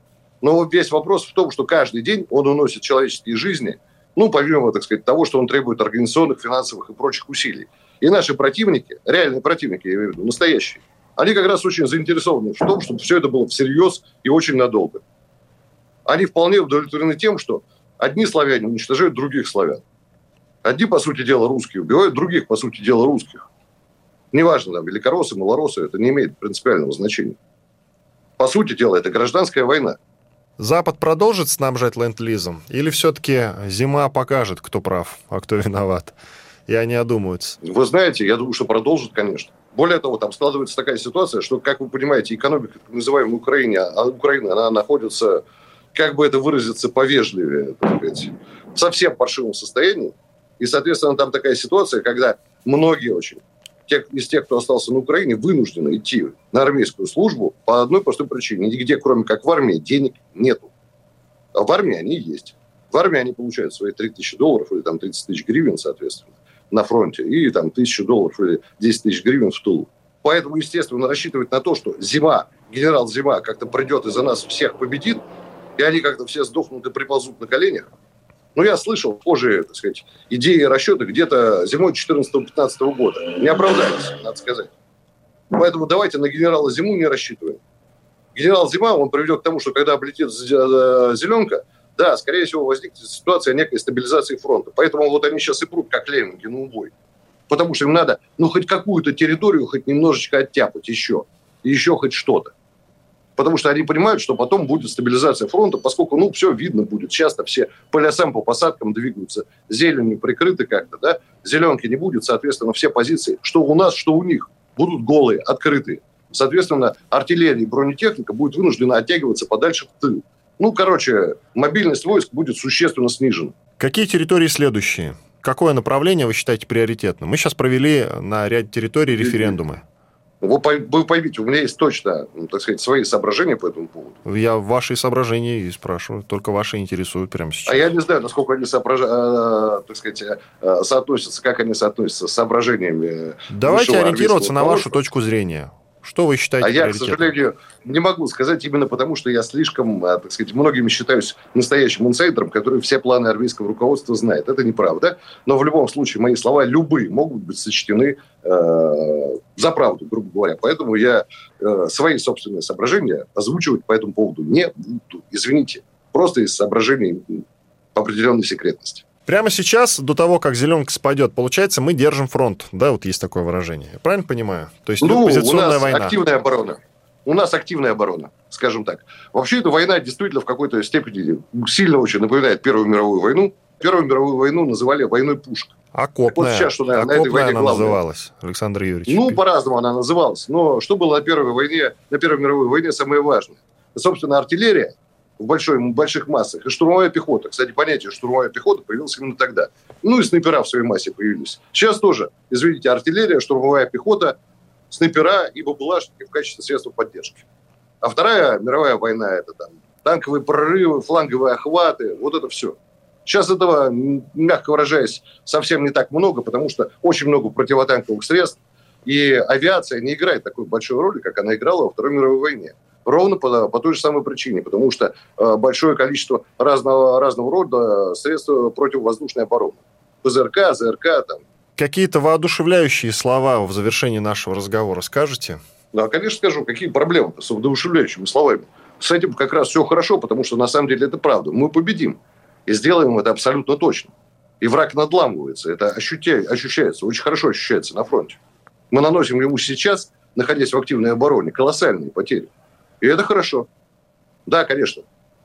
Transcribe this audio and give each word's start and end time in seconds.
Но 0.43 0.63
весь 0.65 0.91
вопрос 0.91 1.25
в 1.25 1.33
том, 1.33 1.51
что 1.51 1.65
каждый 1.65 2.03
день 2.03 2.27
он 2.29 2.47
уносит 2.47 2.83
человеческие 2.83 3.37
жизни, 3.37 3.79
ну, 4.17 4.31
помимо, 4.31 4.73
так 4.73 4.83
сказать, 4.83 5.05
того, 5.05 5.25
что 5.25 5.39
он 5.39 5.47
требует 5.47 5.81
организационных, 5.81 6.41
финансовых 6.41 6.91
и 6.91 6.93
прочих 6.93 7.29
усилий. 7.29 7.69
И 8.01 8.11
наши 8.11 8.35
противники, 8.35 8.99
реальные 9.07 9.41
противники, 9.41 9.87
я 9.87 9.95
имею 9.95 10.11
в 10.11 10.13
виду, 10.13 10.27
настоящие, 10.27 10.83
они 11.17 11.35
как 11.35 11.47
раз 11.47 11.65
очень 11.65 11.87
заинтересованы 11.87 12.53
в 12.53 12.59
том, 12.59 12.81
чтобы 12.81 12.99
все 13.01 13.19
это 13.19 13.29
было 13.29 13.47
всерьез 13.47 14.03
и 14.23 14.29
очень 14.29 14.57
надолго. 14.57 15.01
Они 16.05 16.27
вполне 16.27 16.59
удовлетворены 16.59 17.15
тем, 17.17 17.39
что 17.39 17.63
одни 17.97 18.27
славяне 18.27 18.67
уничтожают 18.67 19.15
других 19.15 19.47
славян. 19.47 19.83
Одни, 20.63 20.87
по 20.87 20.99
сути 20.99 21.25
дела, 21.25 21.49
русские 21.49 21.83
убивают 21.83 22.15
других, 22.15 22.47
по 22.47 22.57
сути 22.57 22.81
дела, 22.83 23.05
русских. 23.05 23.49
Неважно, 24.31 24.75
там, 24.75 24.87
великоросы, 24.87 25.37
малоросы, 25.37 25.85
это 25.85 25.99
не 25.99 26.11
имеет 26.11 26.39
принципиального 26.39 26.93
значения. 26.93 27.35
По 28.37 28.47
сути 28.47 28.75
дела, 28.75 28.97
это 28.97 29.11
гражданская 29.11 29.65
война. 29.65 29.97
Запад 30.59 30.99
продолжит 30.99 31.49
снабжать 31.49 31.97
ленд-лизом? 31.97 32.63
Или 32.69 32.91
все-таки 32.91 33.49
зима 33.69 34.09
покажет, 34.09 34.61
кто 34.61 34.81
прав, 34.81 35.19
а 35.29 35.41
кто 35.41 35.57
виноват? 35.57 36.15
И 36.69 36.75
они 36.75 36.95
одумаются. 36.95 37.59
Вы 37.61 37.85
знаете, 37.85 38.25
я 38.25 38.37
думаю, 38.37 38.53
что 38.53 38.65
продолжит, 38.65 39.13
конечно. 39.13 39.53
Более 39.75 39.99
того, 39.99 40.17
там 40.19 40.33
складывается 40.33 40.77
такая 40.77 40.97
ситуация, 40.97 41.41
что, 41.41 41.59
как 41.59 41.81
вы 41.81 41.89
понимаете, 41.89 42.35
экономика, 42.35 42.79
так 42.79 42.95
называемая 42.95 43.35
Украине, 43.35 43.81
а 43.81 44.05
Украина, 44.07 44.53
она 44.53 44.71
находится, 44.71 45.45
как 45.95 46.15
бы 46.15 46.25
это 46.25 46.39
выразиться 46.39 46.89
повежливее, 46.89 47.75
так 47.81 47.97
сказать, 47.97 48.31
в 48.75 48.79
совсем 48.79 49.17
паршивом 49.17 49.55
состоянии. 49.55 50.13
И, 50.63 50.67
соответственно, 50.67 51.17
там 51.17 51.33
такая 51.33 51.57
ситуация, 51.57 52.03
когда 52.03 52.39
многие 52.65 53.09
очень 53.09 53.39
тех, 53.89 54.07
из 54.13 54.29
тех, 54.29 54.45
кто 54.45 54.59
остался 54.59 54.93
на 54.93 54.99
Украине, 54.99 55.35
вынуждены 55.35 55.97
идти 55.97 56.29
на 56.53 56.63
армейскую 56.63 57.09
службу 57.09 57.53
по 57.65 57.83
одной 57.83 58.01
простой 58.01 58.29
причине. 58.29 58.69
Нигде, 58.69 58.97
кроме 58.97 59.25
как 59.25 59.45
в 59.45 59.51
армии, 59.51 59.79
денег 59.79 60.15
нету. 60.37 60.71
А 61.53 61.65
в 61.65 61.73
армии 61.73 61.97
они 61.97 62.15
есть. 62.15 62.55
В 62.93 62.97
армии 62.97 63.19
они 63.19 63.33
получают 63.33 63.75
свои 63.75 63.91
3000 63.91 64.37
долларов 64.37 64.71
или 64.71 64.83
там 64.83 65.01
30 65.01 65.27
тысяч 65.27 65.45
гривен, 65.45 65.77
соответственно, 65.77 66.37
на 66.71 66.85
фронте. 66.85 67.25
И 67.29 67.51
там 67.51 67.67
1000 67.67 68.05
долларов 68.05 68.39
или 68.39 68.61
10 68.79 69.03
тысяч 69.03 69.25
гривен 69.25 69.51
в 69.51 69.61
Тулу. 69.63 69.89
Поэтому, 70.23 70.55
естественно, 70.55 71.09
рассчитывать 71.09 71.51
на 71.51 71.59
то, 71.59 71.75
что 71.75 71.97
зима, 71.99 72.51
генерал 72.71 73.09
Зима 73.09 73.41
как-то 73.41 73.67
придет 73.67 74.07
и 74.07 74.13
за 74.13 74.23
нас 74.23 74.45
всех 74.45 74.79
победит, 74.79 75.19
и 75.77 75.83
они 75.83 75.99
как-то 75.99 76.25
все 76.25 76.45
сдохнут 76.45 76.87
и 76.87 76.91
приползут 76.91 77.41
на 77.41 77.49
коленях, 77.49 77.89
ну, 78.55 78.63
я 78.63 78.77
слышал 78.77 79.15
позже, 79.15 79.63
так 79.63 79.77
сказать, 79.77 80.05
идеи 80.31 80.61
и 80.61 80.65
расчеты 80.65 81.05
где-то 81.05 81.67
зимой 81.67 81.93
14-15 81.93 82.95
года. 82.95 83.39
Не 83.39 83.49
оправдались, 83.49 84.13
надо 84.23 84.37
сказать. 84.37 84.71
Поэтому 85.49 85.87
давайте 85.87 86.19
на 86.19 86.29
генерала 86.29 86.71
Зиму 86.71 86.97
не 86.97 87.07
рассчитываем. 87.07 87.59
Генерал 88.35 88.71
Зима, 88.71 88.95
он 88.95 89.11
приведет 89.11 89.41
к 89.41 89.43
тому, 89.43 89.61
что 89.61 89.73
когда 89.73 89.95
облетит 89.95 90.31
зеленка, 90.31 91.65
да, 91.97 92.17
скорее 92.17 92.47
всего, 92.47 92.65
возникнет 92.65 93.07
ситуация 93.07 93.53
некой 93.53 93.79
стабилизации 93.79 94.37
фронта. 94.37 94.71
Поэтому 94.75 95.09
вот 95.11 95.25
они 95.27 95.39
сейчас 95.39 95.63
и 95.63 95.67
прут, 95.67 95.89
как 95.91 96.09
лемминги, 96.09 96.47
на 96.47 96.61
убой. 96.61 96.93
Потому 97.49 97.75
что 97.75 97.85
им 97.85 97.93
надо, 97.93 98.21
ну, 98.39 98.49
хоть 98.49 98.67
какую-то 98.67 99.13
территорию, 99.13 99.67
хоть 99.67 99.87
немножечко 99.87 100.39
оттяпать 100.39 100.89
еще. 100.89 101.25
И 101.63 101.71
еще 101.71 101.97
хоть 101.97 102.15
что-то 102.15 102.53
потому 103.43 103.57
что 103.57 103.71
они 103.71 103.83
понимают, 103.83 104.21
что 104.21 104.37
потом 104.37 104.69
будет 104.69 104.89
стабилизация 104.89 105.49
фронта, 105.49 105.77
поскольку, 105.77 106.17
ну, 106.17 106.31
все 106.31 106.53
видно 106.53 106.85
будет. 106.85 107.11
Часто 107.11 107.43
все 107.43 107.71
по 107.91 107.99
лесам, 107.99 108.33
по 108.33 108.41
посадкам 108.41 108.93
двигаются, 108.93 109.47
зеленью 109.69 110.21
прикрыты 110.21 110.65
как-то, 110.65 110.97
да, 111.03 111.19
зеленки 111.43 111.89
не 111.89 111.97
будет, 111.97 112.23
соответственно, 112.23 112.73
все 112.73 112.89
позиции, 112.89 113.41
что 113.43 113.65
у 113.65 113.75
нас, 113.75 113.97
что 113.97 114.15
у 114.15 114.23
них, 114.23 114.49
будут 114.77 115.03
голые, 115.03 115.41
открытые. 115.41 116.03
Соответственно, 116.31 116.95
артиллерия 117.11 117.61
и 117.61 117.67
бронетехника 117.67 118.33
будет 118.33 118.55
вынуждена 118.55 118.99
оттягиваться 118.99 119.47
подальше 119.47 119.89
в 119.89 120.01
тыл. 120.01 120.23
Ну, 120.61 120.73
короче, 120.73 121.35
мобильность 121.57 122.05
войск 122.05 122.29
будет 122.31 122.57
существенно 122.59 123.09
снижена. 123.09 123.51
Какие 123.77 124.07
территории 124.07 124.47
следующие? 124.47 125.17
Какое 125.41 125.73
направление 125.73 126.27
вы 126.29 126.33
считаете 126.33 126.69
приоритетным? 126.69 127.29
Мы 127.29 127.37
сейчас 127.37 127.55
провели 127.55 128.07
на 128.21 128.49
ряд 128.49 128.71
территорий 128.71 129.17
референдумы. 129.17 129.83
Вы, 130.43 130.61
вы 130.91 131.05
поймите, 131.05 131.41
у 131.41 131.45
меня 131.45 131.61
есть 131.61 131.77
точно, 131.77 132.27
ну, 132.35 132.49
так 132.49 132.61
сказать, 132.61 132.81
свои 132.81 133.05
соображения 133.05 133.57
по 133.57 133.69
этому 133.69 133.87
поводу. 133.87 134.13
Я 134.25 134.57
ваши 134.57 134.97
соображения 134.97 135.61
и 135.61 135.71
спрашиваю. 135.71 136.25
Только 136.25 136.51
ваши 136.51 136.79
интересуют 136.79 137.31
прямо 137.31 137.53
сейчас. 137.53 137.73
А 137.73 137.77
я 137.77 137.89
не 137.91 138.01
знаю, 138.01 138.23
насколько 138.23 138.55
они 138.55 138.67
соображ... 138.67 139.01
Э, 139.05 139.83
так 139.87 139.97
сказать, 139.97 140.21
э, 140.61 140.83
соотносятся, 140.83 141.41
как 141.43 141.61
они 141.61 141.75
соотносятся 141.75 142.27
с 142.27 142.33
соображениями. 142.33 143.35
Давайте 143.51 143.97
ориентироваться 143.97 144.53
на 144.53 144.65
вашу 144.65 144.91
точку 144.91 145.21
зрения. 145.21 145.71
Что 146.03 146.27
вы 146.27 146.37
считаете 146.37 146.67
А 146.67 146.71
я, 146.71 146.91
к 146.91 146.95
сожалению, 146.95 147.57
не 147.85 148.01
могу 148.01 148.27
сказать 148.27 148.65
именно 148.65 148.87
потому, 148.87 149.15
что 149.15 149.31
я 149.31 149.43
слишком, 149.43 150.05
а, 150.05 150.19
так 150.19 150.33
сказать, 150.33 150.53
многими 150.53 150.89
считаюсь 150.89 151.37
настоящим 151.55 152.09
инсайдером, 152.09 152.51
который 152.51 152.81
все 152.81 152.99
планы 152.99 153.29
армейского 153.29 153.69
руководства 153.69 154.15
знает. 154.17 154.49
Это 154.49 154.65
неправда. 154.65 155.19
Но 155.47 155.57
в 155.57 155.65
любом 155.65 155.89
случае 155.89 156.21
мои 156.21 156.35
слова 156.35 156.65
любые 156.65 157.09
могут 157.09 157.43
быть 157.43 157.59
сочтены 157.59 158.17
э, 158.43 159.37
за 159.57 159.71
правду, 159.71 160.07
грубо 160.07 160.31
говоря. 160.33 160.57
Поэтому 160.61 160.97
я 160.97 161.25
э, 161.61 161.87
свои 161.89 162.19
собственные 162.19 162.63
соображения 162.63 163.27
озвучивать 163.35 163.85
по 163.85 163.93
этому 163.93 164.13
поводу 164.13 164.43
не 164.43 164.73
буду. 164.75 165.25
Извините. 165.31 165.83
Просто 166.13 166.43
из 166.43 166.55
соображений 166.55 167.23
определенной 167.95 168.45
секретности. 168.45 169.05
Прямо 169.27 169.51
сейчас, 169.51 170.01
до 170.01 170.15
того, 170.15 170.41
как 170.41 170.55
зеленка 170.55 170.93
спадет, 170.93 171.33
получается, 171.33 171.81
мы 171.81 171.93
держим 171.93 172.27
фронт. 172.27 172.67
Да, 172.73 172.91
вот 172.91 173.05
есть 173.05 173.21
такое 173.21 173.45
выражение. 173.45 173.89
Я 173.93 173.99
правильно 174.01 174.27
понимаю? 174.27 174.71
То 174.85 174.93
есть 174.93 175.03
ну, 175.03 175.27
позиционная 175.27 175.69
у 175.69 175.71
нас 175.71 175.83
война. 175.83 175.99
активная 175.99 176.37
оборона. 176.37 176.79
У 177.25 177.35
нас 177.35 177.55
активная 177.55 177.93
оборона, 177.93 178.31
скажем 178.51 178.85
так. 178.85 179.05
Вообще, 179.33 179.61
эта 179.61 179.71
война 179.71 180.01
действительно 180.01 180.41
в 180.41 180.45
какой-то 180.45 180.83
степени 180.83 181.41
сильно 181.69 181.99
очень 181.99 182.19
напоминает 182.19 182.63
Первую 182.63 182.87
мировую 182.89 183.21
войну. 183.21 183.55
Первую 183.79 184.07
мировую 184.07 184.37
войну 184.37 184.65
называли 184.65 185.05
войной 185.05 185.39
пушек. 185.39 185.71
Окопная. 185.93 186.51
Вот 186.51 186.57
сейчас, 186.57 186.73
что, 186.73 186.85
Окопная 186.85 187.05
на 187.05 187.21
этой 187.21 187.31
войне 187.31 187.51
она 187.51 187.61
главное. 187.61 187.87
называлась, 187.87 188.33
Александр 188.41 188.83
Юрьевич. 188.83 189.15
Ну, 189.15 189.31
по-разному 189.31 189.79
она 189.79 189.93
называлась. 189.93 190.49
Но 190.49 190.81
что 190.81 190.97
было 190.97 191.19
на 191.19 191.23
Первой 191.23 191.53
войне, 191.53 191.95
на 192.11 192.19
Первой 192.19 192.39
мировой 192.39 192.67
войне 192.67 192.91
самое 192.91 193.23
важное? 193.23 193.59
Собственно, 193.95 194.39
артиллерия 194.39 194.95
в 195.43 195.47
большой, 195.47 195.79
больших 195.93 196.29
массах. 196.29 196.65
И 196.65 196.71
штурмовая 196.71 197.11
пехота. 197.11 197.49
Кстати, 197.49 197.73
понятие 197.73 198.11
штурмовая 198.11 198.49
пехота 198.49 198.83
появилось 198.83 199.19
именно 199.19 199.37
тогда. 199.37 199.69
Ну 200.03 200.21
и 200.21 200.23
снайпера 200.23 200.63
в 200.63 200.69
своей 200.69 200.87
массе 200.87 201.13
появились. 201.13 201.61
Сейчас 201.73 201.99
тоже, 201.99 202.31
извините, 202.51 202.91
артиллерия, 202.91 203.41
штурмовая 203.41 203.87
пехота, 203.87 204.39
снайпера 204.89 205.47
и 205.47 205.63
бабулашники 205.63 206.25
в 206.25 206.31
качестве 206.31 206.63
средства 206.63 206.91
поддержки. 206.91 207.45
А 208.01 208.09
Вторая 208.09 208.59
мировая 208.59 208.97
война– 208.97 209.31
это 209.37 209.53
там 209.53 209.71
танковые 210.03 210.43
прорывы, 210.43 211.01
фланговые 211.01 211.55
охваты, 211.55 212.17
вот 212.17 212.35
это 212.35 212.49
все. 212.49 212.77
Сейчас 213.25 213.51
этого, 213.51 213.89
мягко 213.91 214.71
выражаясь, 214.71 215.23
совсем 215.45 215.85
не 215.85 215.91
так 215.91 216.11
много, 216.11 216.43
потому 216.43 216.69
что 216.69 216.91
очень 217.03 217.29
много 217.29 217.51
противотанковых 217.51 218.25
средств, 218.25 218.59
и 219.05 219.33
авиация 219.33 220.01
не 220.01 220.15
играет 220.15 220.43
такой 220.43 220.65
большой 220.65 221.01
роли, 221.01 221.21
как 221.21 221.39
она 221.39 221.55
играла 221.55 221.85
во 221.85 221.91
Второй 221.91 222.13
мировой 222.13 222.39
войне. 222.39 222.75
Ровно 223.05 223.37
по, 223.37 223.69
по 223.69 223.81
той 223.81 223.95
же 223.95 224.01
самой 224.01 224.23
причине, 224.23 224.63
потому 224.63 224.91
что 224.91 225.15
э, 225.39 225.57
большое 225.57 225.97
количество 225.97 226.45
разного, 226.59 227.21
разного 227.21 227.51
рода 227.51 228.15
средств 228.15 228.51
противовоздушной 228.75 229.45
обороны. 229.45 229.75
ПЗРК, 230.23 230.73
ЗРК. 230.73 231.27
Там. 231.27 231.39
Какие-то 231.77 232.21
воодушевляющие 232.21 233.13
слова 233.13 233.61
в 233.67 233.73
завершении 233.73 234.21
нашего 234.21 234.55
разговора 234.55 235.01
скажете? 235.01 235.59
Да, 235.93 236.09
конечно, 236.09 236.39
скажу. 236.39 236.65
Какие 236.65 236.89
проблемы 236.89 237.33
с 237.41 237.51
воодушевляющими 237.51 238.25
словами? 238.25 238.63
С 238.99 239.11
этим 239.11 239.33
как 239.33 239.53
раз 239.53 239.69
все 239.69 239.85
хорошо, 239.85 240.19
потому 240.19 240.45
что 240.45 240.57
на 240.57 240.67
самом 240.67 240.89
деле 240.89 241.07
это 241.07 241.19
правда. 241.19 241.51
Мы 241.51 241.69
победим. 241.69 242.21
И 242.67 242.73
сделаем 242.73 243.19
это 243.19 243.31
абсолютно 243.31 243.77
точно. 243.77 244.13
И 244.61 244.69
враг 244.69 244.95
надламывается. 244.95 245.73
Это 245.73 245.89
ощущается, 245.89 247.05
очень 247.05 247.23
хорошо 247.23 247.49
ощущается 247.49 247.97
на 247.97 248.05
фронте. 248.05 248.37
Мы 248.93 249.01
наносим 249.01 249.41
ему 249.41 249.59
сейчас, 249.59 250.13
находясь 250.37 250.73
в 250.73 250.79
активной 250.79 251.11
обороне, 251.11 251.51
колоссальные 251.51 252.11
потери. 252.11 252.49
И 253.03 253.07
это 253.09 253.25
хорошо. 253.25 253.67
Да, 254.47 254.65
конечно, 254.65 255.03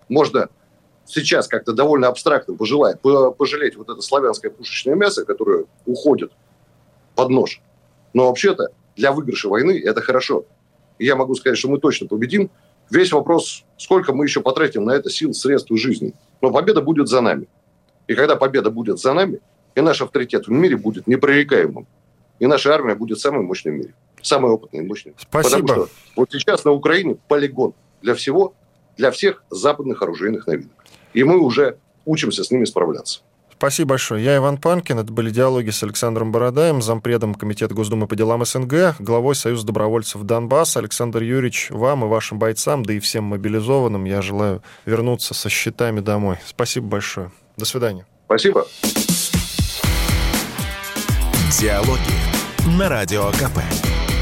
можно 0.10 0.48
сейчас 1.06 1.48
как-то 1.48 1.74
довольно 1.74 2.08
абстрактно 2.08 2.56
пожелать, 2.56 3.02
пожалеть 3.02 3.76
вот 3.76 3.90
это 3.90 4.00
славянское 4.02 4.52
пушечное 4.52 4.94
мясо, 4.94 5.26
которое 5.26 5.66
уходит 5.86 6.32
под 7.16 7.30
нож. 7.30 7.60
Но 8.14 8.28
вообще-то 8.28 8.70
для 8.96 9.12
выигрыша 9.12 9.50
войны 9.50 9.82
это 9.84 10.02
хорошо. 10.02 10.46
И 11.00 11.06
я 11.06 11.16
могу 11.16 11.34
сказать, 11.34 11.58
что 11.58 11.68
мы 11.68 11.80
точно 11.80 12.08
победим. 12.08 12.52
Весь 12.92 13.12
вопрос, 13.12 13.64
сколько 13.78 14.14
мы 14.14 14.26
еще 14.26 14.42
потратим 14.42 14.86
на 14.86 14.92
это 14.92 15.10
сил, 15.10 15.34
средств 15.34 15.72
и 15.72 15.78
жизни. 15.78 16.14
Но 16.42 16.52
победа 16.52 16.82
будет 16.82 17.08
за 17.08 17.22
нами. 17.22 17.48
И 18.06 18.14
когда 18.14 18.36
победа 18.36 18.70
будет 18.70 19.00
за 19.00 19.14
нами, 19.14 19.42
и 19.74 19.82
наш 19.82 20.00
авторитет 20.00 20.46
в 20.46 20.52
мире 20.52 20.78
будет 20.78 21.08
непререкаемым, 21.08 21.88
и 22.38 22.46
наша 22.46 22.72
армия 22.72 22.94
будет 22.94 23.20
самой 23.20 23.42
мощной 23.42 23.74
в 23.74 23.78
мире 23.78 23.94
самый 24.22 24.52
опытный 24.52 24.82
и 24.82 24.84
мощный. 24.84 25.14
Спасибо. 25.18 25.62
Потому 25.62 25.86
что 25.86 25.96
вот 26.16 26.32
сейчас 26.32 26.66
на 26.66 26.72
Украине 26.72 27.18
полигон 27.28 27.74
для 28.02 28.16
всего, 28.16 28.54
для 28.98 29.12
всех 29.12 29.44
западных 29.50 30.02
оружейных 30.02 30.48
новинок. 30.48 30.86
И 31.14 31.24
мы 31.24 31.40
уже 31.40 31.78
учимся 32.06 32.44
с 32.44 32.52
ними 32.52 32.66
справляться. 32.66 33.22
Спасибо 33.58 33.90
большое. 33.90 34.24
Я 34.24 34.38
Иван 34.38 34.58
Панкин. 34.58 35.00
Это 35.00 35.12
были 35.12 35.32
диалоги 35.32 35.72
с 35.72 35.82
Александром 35.82 36.32
Бородаем, 36.32 36.84
зампредом 36.84 37.34
Комитета 37.34 37.74
Госдумы 37.74 38.08
по 38.08 38.16
делам 38.16 38.46
СНГ, 38.46 38.98
главой 39.00 39.34
Союза 39.34 39.66
добровольцев 39.66 40.22
Донбасс. 40.22 40.78
Александр 40.78 41.24
Юрьевич, 41.24 41.72
вам 41.72 42.06
и 42.06 42.08
вашим 42.08 42.38
бойцам, 42.38 42.86
да 42.86 42.94
и 42.94 43.00
всем 43.00 43.24
мобилизованным 43.24 44.06
я 44.06 44.22
желаю 44.22 44.62
вернуться 44.86 45.34
со 45.34 45.50
счетами 45.50 46.02
домой. 46.02 46.38
Спасибо 46.46 46.88
большое. 46.88 47.32
До 47.58 47.66
свидания. 47.66 48.06
Спасибо. 48.26 48.68
Диалоги 51.60 52.78
на 52.78 52.90
Радио 52.90 53.32
КП. 53.32 54.07